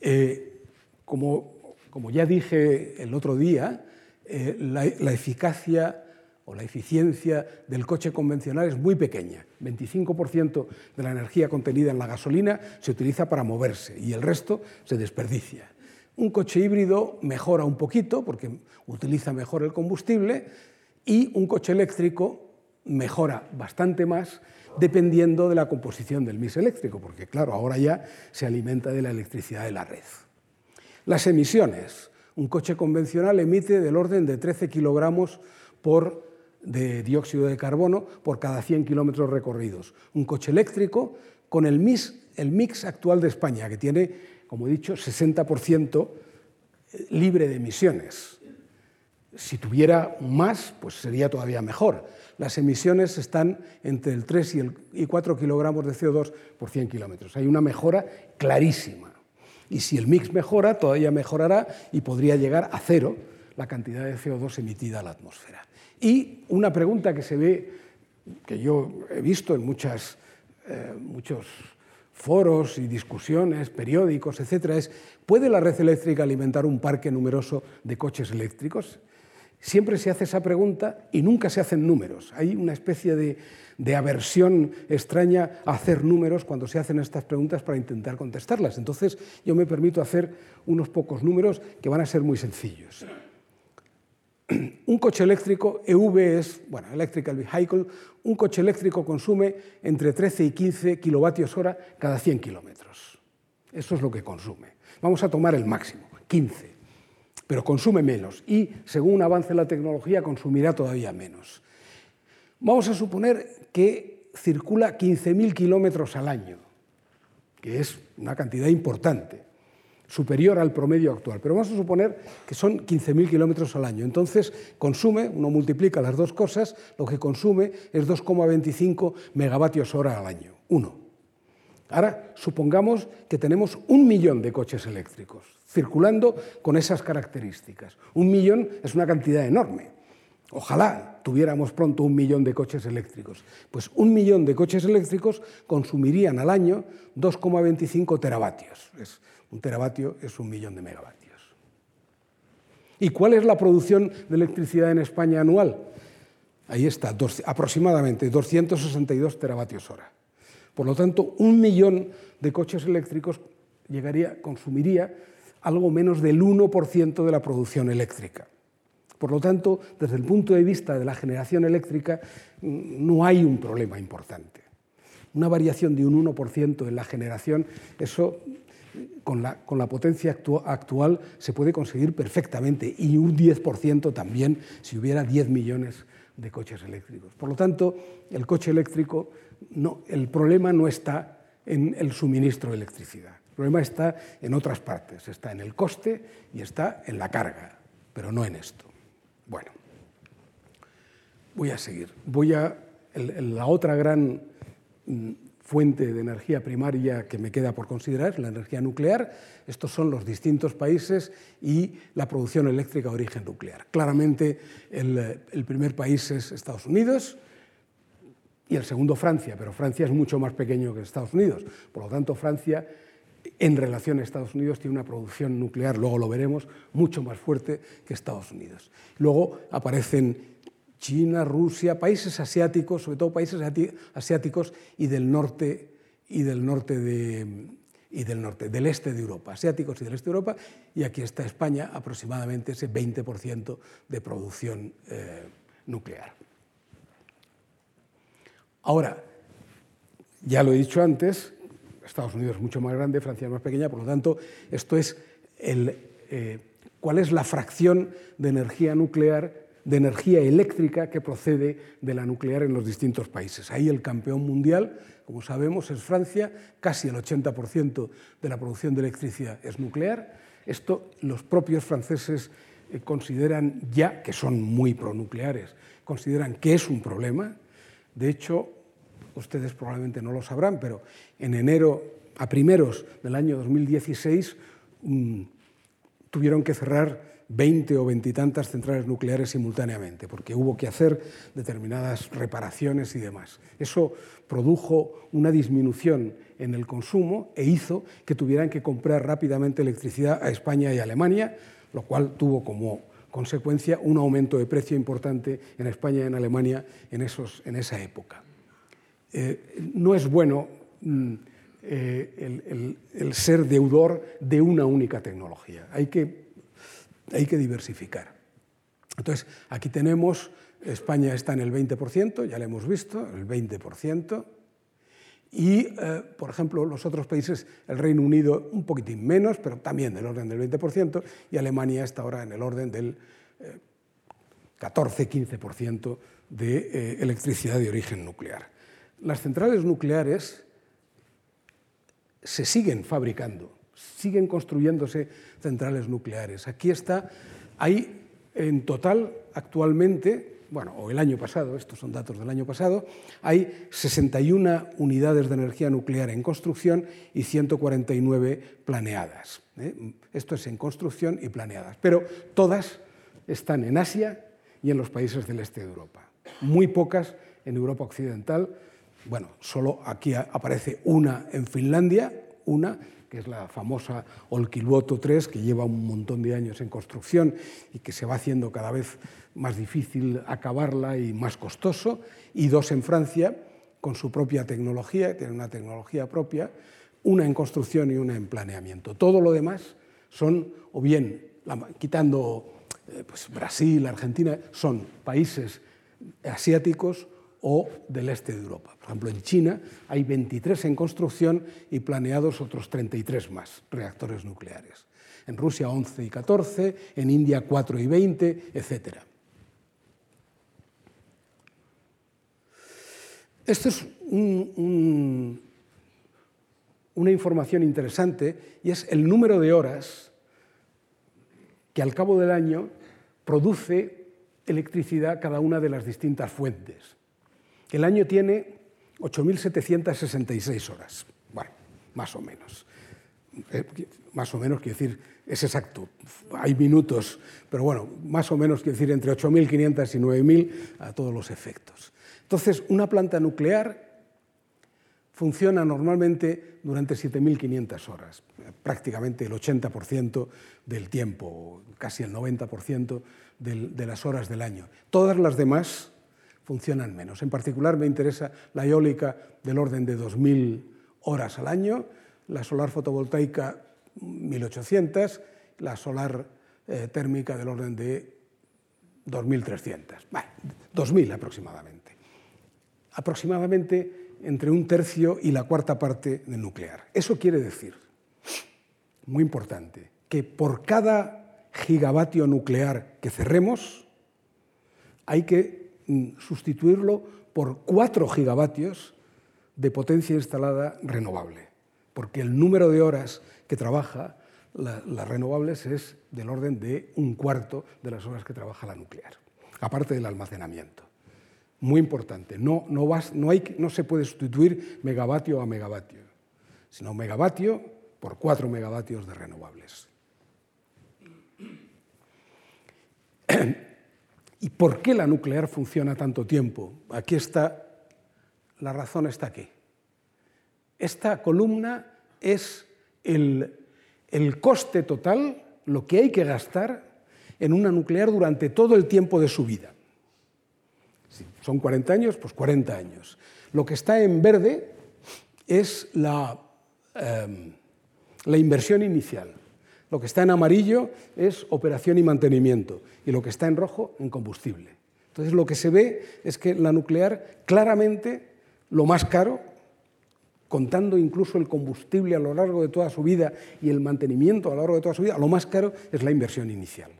[0.00, 0.62] Eh,
[1.04, 3.84] como, como, ya dije el otro día,
[4.28, 6.04] eh, la, eficacia
[6.44, 9.46] o la eficiencia del coche convencional es muy pequeña.
[9.60, 10.66] 25%
[10.96, 14.96] de la energía contenida en la gasolina se utiliza para moverse y el resto se
[14.96, 15.70] desperdicia.
[16.16, 20.46] Un coche híbrido mejora un poquito porque utiliza mejor el combustible
[21.04, 22.48] y un coche eléctrico
[22.84, 24.40] mejora bastante más
[24.78, 29.10] dependiendo de la composición del mix eléctrico, porque claro, ahora ya se alimenta de la
[29.10, 30.04] electricidad de la red.
[31.06, 32.07] Las emisiones.
[32.38, 35.40] Un coche convencional emite del orden de 13 kilogramos
[35.82, 36.22] por,
[36.62, 39.92] de dióxido de carbono por cada 100 kilómetros recorridos.
[40.14, 41.18] Un coche eléctrico
[41.48, 44.10] con el mix, actual de España, que tiene,
[44.46, 46.08] como he dicho, 60%
[47.10, 48.38] libre de emisiones.
[49.34, 52.04] Si tuviera más, pues sería todavía mejor
[52.38, 57.36] las emisiones están entre el 3 y, el, 4 kilogramos de CO2 por 100 kilómetros.
[57.36, 58.06] Hay una mejora
[58.38, 59.12] clarísima.
[59.70, 63.16] Y si el mix mejora, todavía mejorará y podría llegar a cero
[63.56, 65.66] la cantidad de CO2 emitida a la atmósfera.
[66.00, 67.72] Y una pregunta que se ve,
[68.46, 71.46] que yo he visto en eh, muchos
[72.12, 74.90] foros y discusiones, periódicos, etcétera, es
[75.26, 78.98] ¿puede la red eléctrica alimentar un parque numeroso de coches eléctricos?
[79.60, 82.32] Siempre se hace esa pregunta y nunca se hacen números.
[82.36, 87.76] Hay una especie de, aversión extraña a hacer números cuando se hacen estas preguntas para
[87.76, 88.78] intentar contestarlas.
[88.78, 90.32] Entonces yo me permito hacer
[90.66, 93.04] unos pocos números que van a ser muy sencillos.
[94.86, 97.84] Un coche eléctrico, EV es, bueno, Electrical Vehicle,
[98.22, 103.18] un coche eléctrico consume entre 13 y 15 kilovatios hora cada 100 kilómetros.
[103.70, 104.68] Eso es lo que consume.
[105.02, 106.77] Vamos a tomar el máximo, 15,
[107.48, 111.62] pero consume menos y, según avance la tecnología, consumirá todavía menos.
[112.60, 116.58] Vamos a suponer que circula 15.000 kilómetros al año,
[117.60, 119.48] que es una cantidad importante
[120.06, 124.04] superior al promedio actual, pero vamos a suponer que son 15.000 kilómetros al año.
[124.04, 130.26] Entonces, consume, uno multiplica las dos cosas, lo que consume es 2,25 megavatios hora al
[130.26, 130.96] año, uno.
[131.88, 137.96] Ahora, supongamos que tenemos un millón de coches eléctricos circulando con esas características.
[138.14, 139.90] Un millón es una cantidad enorme.
[140.50, 143.44] Ojalá tuviéramos pronto un millón de coches eléctricos.
[143.70, 146.84] Pues un millón de coches eléctricos consumirían al año
[147.16, 148.90] 2,25 teravatios.
[149.50, 151.28] Un teravatio es un millón de megavatios.
[152.98, 155.76] ¿Y cuál es la producción de electricidad en España anual?
[156.66, 157.14] Ahí está,
[157.44, 160.10] aproximadamente 262 teravatios hora.
[160.74, 162.08] Por lo tanto, un millón
[162.40, 163.40] de coches eléctricos
[163.88, 165.14] llegaría, consumiría
[165.68, 168.48] algo menos del 1% de la producción eléctrica.
[169.18, 172.20] Por lo tanto, desde el punto de vista de la generación eléctrica,
[172.62, 174.62] mm, no hay un problema importante.
[175.34, 177.66] Una variación de un 1% en la generación,
[177.98, 178.38] eso
[179.22, 184.96] con la, con la potencia actual se puede conseguir perfectamente y un 10% también si
[184.96, 187.34] hubiera 10 millones de coches eléctricos.
[187.34, 187.94] Por lo tanto,
[188.30, 189.30] el coche eléctrico,
[190.08, 193.37] el problema no está en el suministro de electricidad.
[193.58, 196.22] Problema está en otras partes, está en el coste
[196.54, 197.76] y está en la carga,
[198.12, 198.84] pero no en esto.
[199.48, 199.72] Bueno,
[201.56, 202.08] voy a seguir.
[202.24, 202.78] Voy a
[203.16, 204.42] la otra gran
[205.06, 209.36] mm, fuente de energía primaria que me queda por considerar, la energía nuclear.
[209.66, 213.88] Estos son los distintos países y la producción eléctrica de origen nuclear.
[213.90, 214.60] Claramente
[214.92, 217.36] el, el primer país es Estados Unidos
[218.68, 221.64] y el segundo Francia, pero Francia es mucho más pequeño que Estados Unidos.
[221.90, 222.86] Por lo tanto, Francia
[223.58, 227.80] en relación a Estados Unidos tiene una producción nuclear, luego lo veremos, mucho más fuerte
[228.04, 228.90] que Estados Unidos.
[229.18, 230.58] Luego aparecen
[230.98, 233.60] China, Rusia, países asiáticos, sobre todo países
[234.14, 235.88] asiáticos y del norte
[236.28, 237.68] y del norte de,
[238.10, 240.56] y del norte, del este de Europa, asiáticos y del este de Europa,
[240.94, 243.78] y aquí está España, aproximadamente ese 20%
[244.08, 245.44] de producción eh,
[245.86, 246.32] nuclear.
[248.82, 249.22] Ahora,
[250.42, 251.52] ya lo he dicho antes,
[252.08, 254.38] Estados Unidos es mucho más grande, Francia es más pequeña, por lo tanto,
[254.70, 255.16] esto es
[255.58, 255.96] el,
[256.30, 256.58] eh,
[257.00, 262.62] cuál es la fracción de energía nuclear de energía eléctrica que procede de la nuclear
[262.62, 263.70] en los distintos países.
[263.70, 268.10] Ahí el campeón mundial, como sabemos, es Francia, casi el 80%
[268.42, 270.36] de la producción de electricidad es nuclear.
[270.66, 272.50] Esto los propios franceses
[272.92, 277.56] eh, consideran ya, que son muy pronucleares, consideran que es un problema.
[278.14, 278.68] De hecho,
[279.38, 281.02] ustedes probablemente no lo sabrán, pero
[281.38, 282.02] en enero,
[282.36, 284.56] a primeros del año 2016,
[285.02, 285.42] mm,
[286.30, 291.22] tuvieron que cerrar 20 o veintitantas centrales nucleares simultáneamente, porque hubo que hacer
[291.54, 293.58] determinadas reparaciones y demás.
[293.78, 294.12] Eso
[294.46, 300.50] produjo una disminución en el consumo e hizo que tuvieran que comprar rápidamente electricidad a
[300.50, 301.56] España y Alemania,
[301.94, 306.84] lo cual tuvo como consecuencia un aumento de precio importante en España y en Alemania
[307.10, 308.42] en, esos, en esa época.
[309.32, 310.68] Eh, no es bueno
[311.00, 311.34] mm,
[311.82, 315.88] eh, el, ser deudor de una única tecnología.
[315.92, 318.38] Hay que diversificar.
[319.18, 320.50] Entonces, aquí tenemos,
[320.80, 324.44] España está en el 20%, ya lo hemos visto, el 20%,
[325.50, 330.14] y, eh, por ejemplo, los otros países, el Reino Unido un poquitín menos, pero también
[330.14, 333.16] del orden del 20%, y Alemania está ahora en el orden del
[334.78, 336.18] 14-15% eh,
[336.50, 338.70] de electricidad de origen nuclear.
[339.22, 340.64] Las centrales nucleares
[342.42, 345.28] se siguen fabricando siguen construyéndose
[345.60, 346.68] centrales nucleares.
[346.68, 347.30] Aquí está,
[347.78, 348.22] hay
[348.54, 353.06] en total actualmente, bueno, o el año pasado, estos son datos del año pasado,
[353.42, 359.62] hay 61 unidades de energía nuclear en construcción y 149 planeadas.
[359.78, 360.12] ¿eh?
[360.32, 363.00] Esto es en construcción y planeadas, pero todas
[363.46, 364.44] están en Asia
[364.82, 366.28] y en los países del este de Europa.
[366.60, 368.68] Muy pocas en Europa Occidental,
[369.24, 372.32] Bueno, solo aquí aparece una en Finlandia,
[372.66, 372.98] una
[373.28, 377.54] que es la famosa Olkiluoto 3, que lleva un montón de años en construcción
[377.92, 379.18] y que se va haciendo cada vez
[379.54, 382.20] más difícil acabarla y más costoso,
[382.54, 383.56] y dos en Francia,
[384.00, 386.70] con su propia tecnología, tiene una tecnología propia,
[387.24, 389.14] una en construcción y una en planeamiento.
[389.14, 389.96] Todo lo demás
[390.30, 391.48] son, o bien,
[391.98, 392.72] quitando
[393.08, 395.80] eh, pues, Brasil, Argentina, son países
[396.44, 397.26] asiáticos
[397.62, 398.94] o del este de Europa.
[398.98, 405.06] Por ejemplo, en China hay 23 en construcción y planeados otros 33 más reactores nucleares.
[405.46, 409.16] En Rusia 11 y 14, en India 4 y 20, etc.
[413.66, 414.06] Esto es
[417.14, 420.30] una información interesante y es el número de horas
[421.92, 422.88] que al cabo del año
[423.44, 424.26] produce
[424.66, 427.16] electricidad cada una de las distintas fuentes.
[427.90, 428.78] El año tiene
[429.18, 431.70] 8.766 horas, bueno,
[432.14, 432.86] más o menos.
[433.72, 433.84] Eh,
[434.34, 436.08] más o menos, quiere decir, es exacto,
[436.52, 441.32] hay minutos, pero bueno, más o menos quiere decir entre 8.500 y 9.000 a todos
[441.32, 442.12] los efectos.
[442.42, 444.20] Entonces, una planta nuclear
[445.32, 448.42] funciona normalmente durante 7.500 horas,
[448.82, 450.48] prácticamente el 80%
[450.84, 453.22] del tiempo, casi el 90%
[453.58, 454.88] de las horas del año.
[455.10, 456.12] Todas las demás
[456.68, 457.40] funcionan menos.
[457.40, 460.82] En particular me interesa la eólica del orden de 2.000
[461.22, 462.04] horas al año,
[462.48, 463.86] la solar fotovoltaica
[464.20, 465.40] 1.800,
[465.78, 466.44] la solar
[466.86, 468.36] eh, térmica del orden de
[469.26, 470.48] 2.300, bueno,
[470.94, 472.12] 2.000 aproximadamente.
[473.12, 477.06] Aproximadamente entre un tercio y la cuarta parte del nuclear.
[477.14, 477.94] Eso quiere decir,
[479.24, 484.06] muy importante, que por cada gigavatio nuclear que cerremos,
[485.28, 485.77] hay que mm,
[486.38, 489.14] sustituirlo por cuatro gigavatios
[489.76, 491.68] de potencia instalada renovable,
[492.14, 494.36] porque el número de horas que trabaja
[494.74, 499.34] las renovables es del orden de un cuarto de las horas que trabaja la nuclear,
[499.80, 501.08] aparte del almacenamiento
[501.80, 502.58] muy importante.
[502.58, 506.22] No, no, no, hay, no se puede sustituir megavatio a megavatio,
[506.90, 507.82] sino megavatio
[508.20, 510.08] por cuatro megavatios de renovables.
[514.60, 516.92] ¿Y por qué la nuclear funciona tanto tiempo?
[517.10, 517.86] Aquí está,
[518.80, 519.68] la razón está aquí.
[520.98, 522.86] Esta columna es
[523.22, 523.78] el,
[524.28, 527.04] el coste total, lo que hay que gastar
[527.60, 529.92] en una nuclear durante todo el tiempo de su vida
[531.62, 533.38] son 40 años, pues 40 años.
[533.72, 534.90] Lo que está en verde
[535.66, 536.58] es la,
[537.14, 537.72] em,
[538.44, 539.52] la inversión inicial.
[540.10, 543.02] Lo que está en amarillo es operación y mantenimiento.
[543.26, 544.90] Y lo que está en rojo, en combustible.
[545.28, 548.42] Entonces lo que se ve es que la nuclear claramente
[548.90, 549.60] lo más caro,
[550.68, 554.74] contando incluso el combustible a lo largo de toda su vida y el mantenimiento a
[554.74, 557.10] lo largo de toda su vida, lo más caro es la inversión inicial.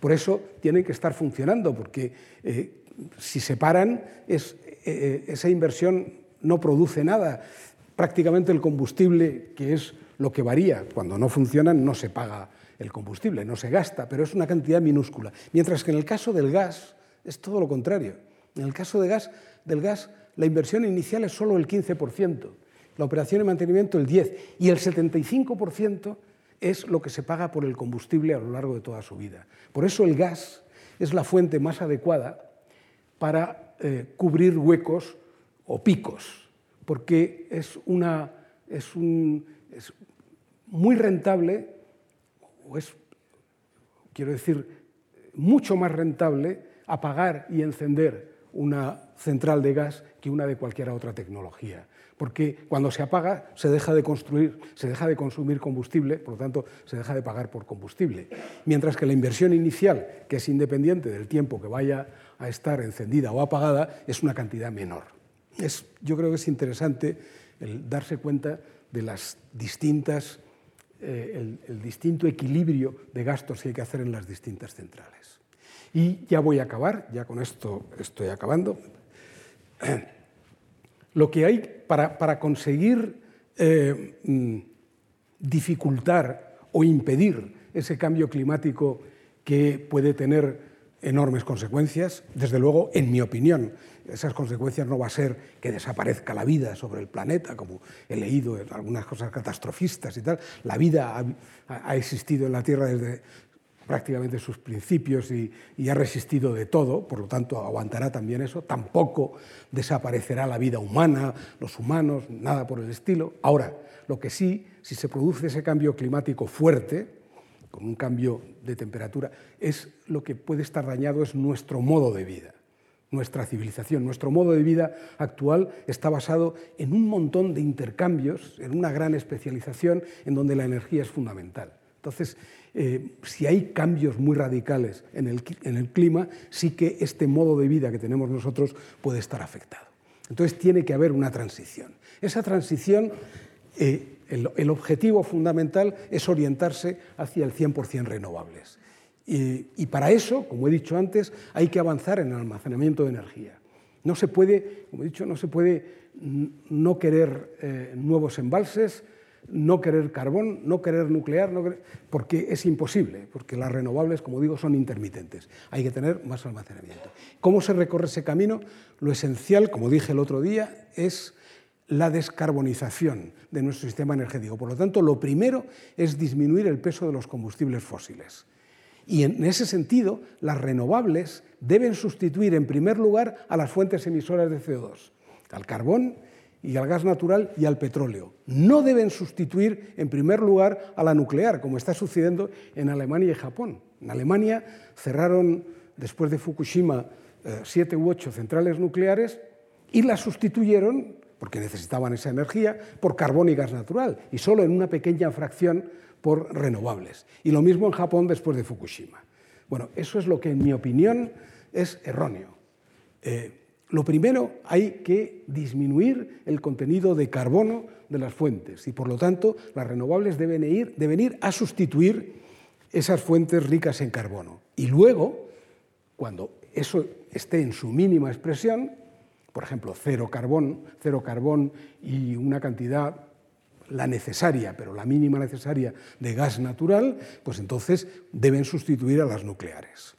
[0.00, 2.12] Por eso tienen que estar funcionando, porque
[2.42, 2.70] eh,
[3.18, 4.38] si se paran, eh,
[4.84, 6.12] eh, esa inversión
[6.42, 7.42] no produce nada.
[7.96, 12.48] Prácticamente el combustible, que es lo que varía, cuando no funcionan no se paga
[12.78, 15.32] el combustible, no se gasta, pero es una cantidad minúscula.
[15.52, 16.94] Mientras que en el caso del gas
[17.24, 18.16] es todo lo contrario.
[18.56, 19.30] En el caso de gas,
[19.64, 22.50] del gas, la inversión inicial es solo el 15%,
[22.96, 26.16] la operación y mantenimiento el 10%, y el 75%
[26.60, 29.46] es lo que se paga por el combustible a lo largo de toda su vida.
[29.72, 30.62] Por eso el gas
[30.98, 32.50] es la fuente más adecuada
[33.18, 35.16] para eh, cubrir huecos
[35.66, 36.48] o picos,
[36.84, 38.32] porque es, una,
[38.68, 39.46] es, un,
[40.74, 41.68] muy rentable,
[42.68, 42.92] o es,
[44.12, 44.84] quiero decir,
[45.32, 51.14] mucho más rentable apagar y encender una central de gas que una de cualquier otra
[51.14, 51.86] tecnología.
[52.16, 56.38] Porque cuando se apaga se deja de construir, se deja de consumir combustible, por lo
[56.38, 58.28] tanto se deja de pagar por combustible.
[58.64, 62.08] Mientras que la inversión inicial, que es independiente del tiempo que vaya
[62.38, 65.04] a estar encendida o apagada es una cantidad menor.
[65.56, 67.16] Es, yo creo que es interesante
[67.88, 68.58] darse cuenta
[68.90, 70.40] de las distintas,
[71.04, 75.38] eh, el, distinto equilibrio de gastos que hay que hacer en las distintas centrales.
[75.92, 78.78] Y ya voy a acabar, ya con esto estoy acabando.
[81.14, 83.16] Lo que hay para, para conseguir
[83.56, 84.58] eh, mm,
[85.38, 89.00] dificultar o impedir ese cambio climático
[89.44, 90.73] que puede tener
[91.04, 92.24] enormes consecuencias.
[92.34, 93.72] Desde luego, en mi opinión,
[94.08, 98.16] esas consecuencias no va a ser que desaparezca la vida sobre el planeta, como he
[98.16, 100.38] leído en algunas cosas catastrofistas y tal.
[100.64, 101.24] La vida
[101.68, 103.22] ha, existido en la Tierra desde
[103.86, 108.62] prácticamente sus principios y, y, ha resistido de todo, por lo tanto aguantará también eso.
[108.62, 109.34] Tampoco
[109.70, 113.34] desaparecerá la vida humana, los humanos, nada por el estilo.
[113.42, 113.76] Ahora,
[114.06, 117.23] lo que sí, si se produce ese cambio climático fuerte,
[117.74, 122.24] con un cambio de temperatura, es lo que puede estar dañado es nuestro modo de
[122.24, 122.54] vida,
[123.10, 124.04] nuestra civilización.
[124.04, 129.16] Nuestro modo de vida actual está basado en un montón de intercambios, en una gran
[129.16, 131.72] especialización en donde la energía es fundamental.
[131.96, 132.36] Entonces,
[132.74, 137.58] eh, si hay cambios muy radicales en el, en el, clima, sí que este modo
[137.58, 139.86] de vida que tenemos nosotros puede estar afectado.
[140.30, 141.92] Entonces, tiene que haber una transición.
[142.20, 143.10] Esa transición,
[143.80, 148.78] eh, el, objetivo fundamental es orientarse hacia el 100% renovables.
[149.26, 153.58] Y, para eso, como he dicho antes, hay que avanzar en el almacenamiento de energía.
[154.02, 156.04] No se puede, como he dicho, no se puede
[156.68, 159.02] no querer eh, nuevos embalses,
[159.48, 161.50] no querer carbón, no querer nuclear,
[162.10, 165.48] porque es imposible, porque las renovables, como digo, son intermitentes.
[165.70, 167.10] Hay que tener más almacenamiento.
[167.40, 168.60] ¿Cómo se recorre ese camino?
[169.00, 171.34] Lo esencial, como dije el otro día, es
[171.88, 174.56] la descarbonización de nuestro sistema energético.
[174.56, 175.66] Por lo tanto, lo primero
[175.96, 178.46] es disminuir el peso de los combustibles fósiles.
[179.06, 184.50] Y en ese sentido, las renovables deben sustituir en primer lugar a las fuentes emisoras
[184.50, 185.12] de CO2,
[185.50, 186.16] al carbón
[186.62, 188.32] y al gas natural y al petróleo.
[188.46, 193.34] No deben sustituir, en primer lugar, a la nuclear, como está sucediendo en Alemania y
[193.34, 193.80] Japón.
[194.00, 194.64] En Alemania
[194.96, 195.64] cerraron,
[195.98, 197.06] después de Fukushima,
[197.44, 199.38] eh, siete u ocho centrales nucleares
[199.92, 204.70] y las sustituyeron, porque necesitaban esa energía, por carbón y gas natural, y solo en
[204.70, 205.84] una pequeña fracción
[206.22, 207.26] por renovables.
[207.42, 209.22] Y lo mismo en Japón después de Fukushima.
[209.68, 211.32] Bueno, eso es lo que, en mi opinión,
[211.70, 212.48] es erróneo.
[213.20, 213.52] Eh,
[213.90, 219.18] lo primero, hay que disminuir el contenido de carbono de las fuentes y, por lo
[219.18, 222.40] tanto, las renovables deben ir, deben ir a sustituir
[222.90, 224.62] esas fuentes ricas en carbono.
[224.76, 225.50] Y luego,
[226.16, 229.03] cuando eso esté en su mínima expresión,
[229.54, 233.28] por ejemplo, cero carbón, cero carbón y una cantidad
[233.88, 239.44] la necesaria, pero la mínima necesaria de gas natural, pues entonces deben sustituir a las
[239.44, 240.16] nucleares.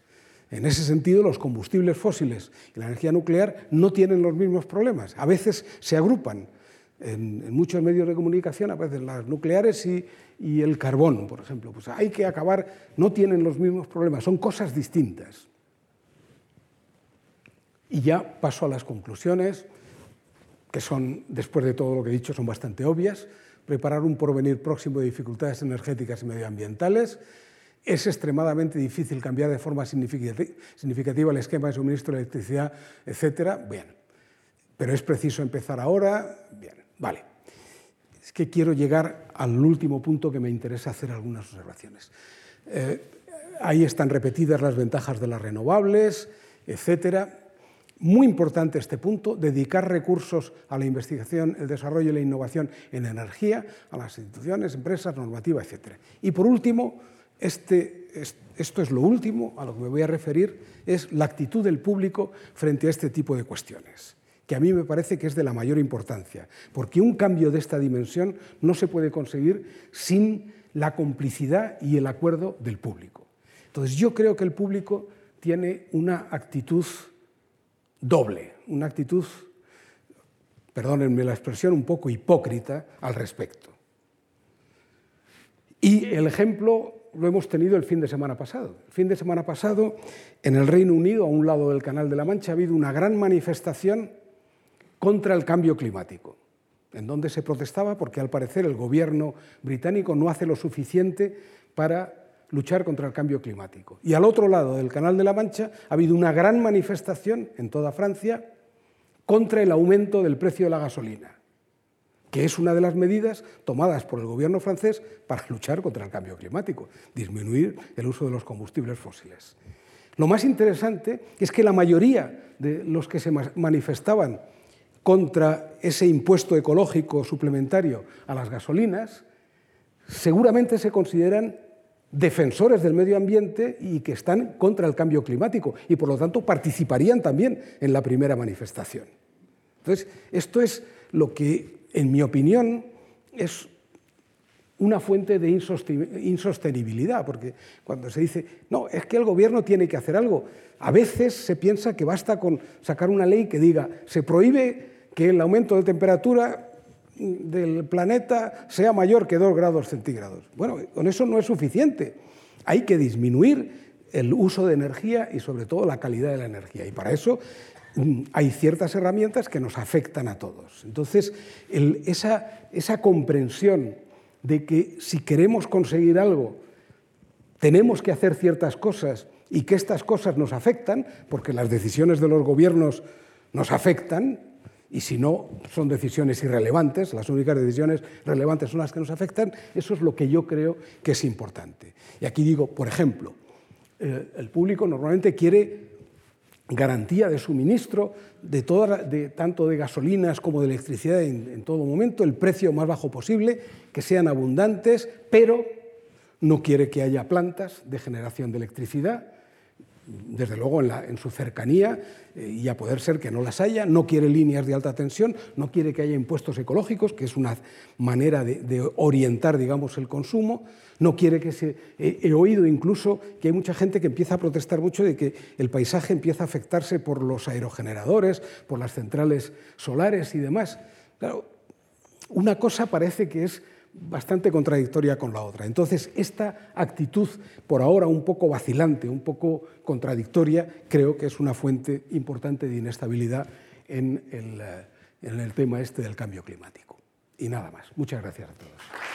[0.51, 5.13] En ese sentido, los combustibles fósiles y la energía nuclear no tienen los mismos problemas.
[5.17, 6.47] A veces se agrupan
[7.01, 10.05] en, muchos medios de comunicación, a veces las nucleares y,
[10.39, 11.73] y, el carbón, por ejemplo.
[11.73, 15.49] Pues hay que acabar, no tienen los mismos problemas, son cosas distintas.
[17.89, 19.65] Y ya paso a las conclusiones,
[20.71, 23.27] que son, después de todo lo que he dicho, son bastante obvias.
[23.65, 27.19] Preparar un porvenir próximo de dificultades energéticas y medioambientales,
[27.85, 32.73] es extremadamente difícil cambiar de forma significativa el esquema de suministro de electricidad,
[33.05, 33.57] etcétera.
[33.57, 33.85] Bien,
[34.75, 36.47] pero es preciso empezar ahora.
[36.59, 37.23] Bien, vale.
[38.21, 42.11] Es que quiero llegar al último punto que me interesa hacer algunas observaciones.
[42.65, 43.03] Eh,
[43.61, 46.27] ahí están repetidas las ventajas de las renovables,
[46.65, 47.44] etcétera.
[47.99, 53.05] Muy importante este punto, dedicar recursos a la investigación, el desarrollo y la innovación en
[53.05, 55.97] energía, a las instituciones, empresas, normativa, etcétera.
[56.21, 56.99] Y por último,
[57.39, 58.07] este,
[58.57, 61.79] esto es lo último a lo que me voy a referir, es la actitud del
[61.79, 65.43] público frente a este tipo de cuestiones, que a mí me parece que es de
[65.43, 70.95] la mayor importancia, porque un cambio de esta dimensión no se puede conseguir sin la
[70.95, 73.25] complicidad y el acuerdo del público.
[73.67, 75.07] Entonces yo creo que el público
[75.39, 76.85] tiene una actitud
[78.07, 79.25] doble, una actitud,
[80.73, 83.71] perdónenme la expresión, un poco hipócrita al respecto.
[85.81, 88.75] Y el ejemplo lo hemos tenido el fin de semana pasado.
[88.87, 89.95] El fin de semana pasado,
[90.43, 92.91] en el Reino Unido, a un lado del Canal de la Mancha, ha habido una
[92.91, 94.11] gran manifestación
[94.99, 96.37] contra el cambio climático,
[96.93, 99.33] en donde se protestaba porque al parecer el gobierno
[99.63, 101.37] británico no hace lo suficiente
[101.73, 103.99] para luchar contra el cambio climático.
[104.03, 107.69] Y al otro lado del Canal de la Mancha ha habido una gran manifestación en
[107.69, 108.53] toda Francia
[109.25, 111.35] contra el aumento del precio de la gasolina
[112.35, 116.11] que es una de las medidas tomadas por el gobierno francés para luchar contra el
[116.11, 119.55] cambio climático, disminuir el uso de los combustibles fósiles.
[120.17, 124.41] Lo más interesante es que la mayoría de los que se manifestaban
[125.01, 129.23] contra ese impuesto ecológico suplementario a las gasolinas,
[130.05, 131.55] seguramente se consideran
[132.17, 136.45] defensores del medio ambiente y que están contra el cambio climático y por lo tanto
[136.45, 139.05] participarían también en la primera manifestación.
[139.79, 142.85] Entonces, esto es lo que en mi opinión,
[143.31, 143.67] es
[144.77, 147.53] una fuente de insostenibilidad, porque
[147.85, 150.43] cuando se dice, no, es que el gobierno tiene que hacer algo,
[150.79, 155.29] a veces se piensa que basta con sacar una ley que diga, se prohíbe que
[155.29, 156.69] el aumento de temperatura
[157.15, 160.45] del planeta sea mayor que 2 grados centígrados.
[160.55, 162.15] Bueno, con eso no es suficiente.
[162.65, 166.85] hay que disminuir el uso de energía y sobre todo la calidad de la energía.
[166.85, 167.39] Y para eso
[167.95, 170.83] mm, hay ciertas herramientas que nos afectan a todos.
[170.85, 171.33] Entonces,
[171.69, 173.95] esa, esa comprensión
[174.41, 176.57] de que si queremos conseguir algo,
[177.59, 182.27] tenemos que hacer ciertas cosas y que estas cosas nos afectan, porque las decisiones de
[182.27, 183.03] los gobiernos
[183.53, 184.39] nos afectan,
[184.89, 189.51] y si no, son decisiones irrelevantes, las únicas decisiones relevantes son las que nos afectan,
[189.73, 191.93] eso es lo que yo creo que es importante.
[192.21, 193.33] Y aquí digo, por ejemplo,
[193.99, 195.85] el público normalmente quiere
[196.67, 198.63] garantía de suministro de,
[199.35, 203.59] tanto de gasolinas como de electricidad en todo momento, el precio más bajo posible,
[203.91, 205.65] que sean abundantes, pero
[206.41, 209.34] no quiere que haya plantas de generación de electricidad,
[210.07, 211.99] desde luego en, su cercanía,
[212.35, 215.35] eh, y a poder ser que no las haya, no quiere líneas de alta tensión,
[215.55, 217.57] no quiere que haya impuestos ecológicos, que es una
[217.97, 220.65] manera de, orientar, digamos, el consumo,
[220.99, 221.75] no quiere que se...
[221.97, 225.69] he oído incluso que hay mucha gente que empieza a protestar mucho de que el
[225.69, 230.79] paisaje empieza a afectarse por los aerogeneradores, por las centrales solares y demás.
[231.19, 231.49] Claro,
[232.29, 233.61] una cosa parece que es
[234.01, 235.65] bastante contradictoria con la otra.
[235.65, 237.29] Entonces, esta actitud,
[237.65, 242.77] por ahora un poco vacilante, un poco contradictoria, creo que es una fuente importante de
[242.77, 243.47] inestabilidad
[243.87, 244.61] en el,
[245.21, 246.97] en el tema este del cambio climático.
[247.37, 247.87] Y nada más.
[247.95, 249.14] Muchas gracias a todos.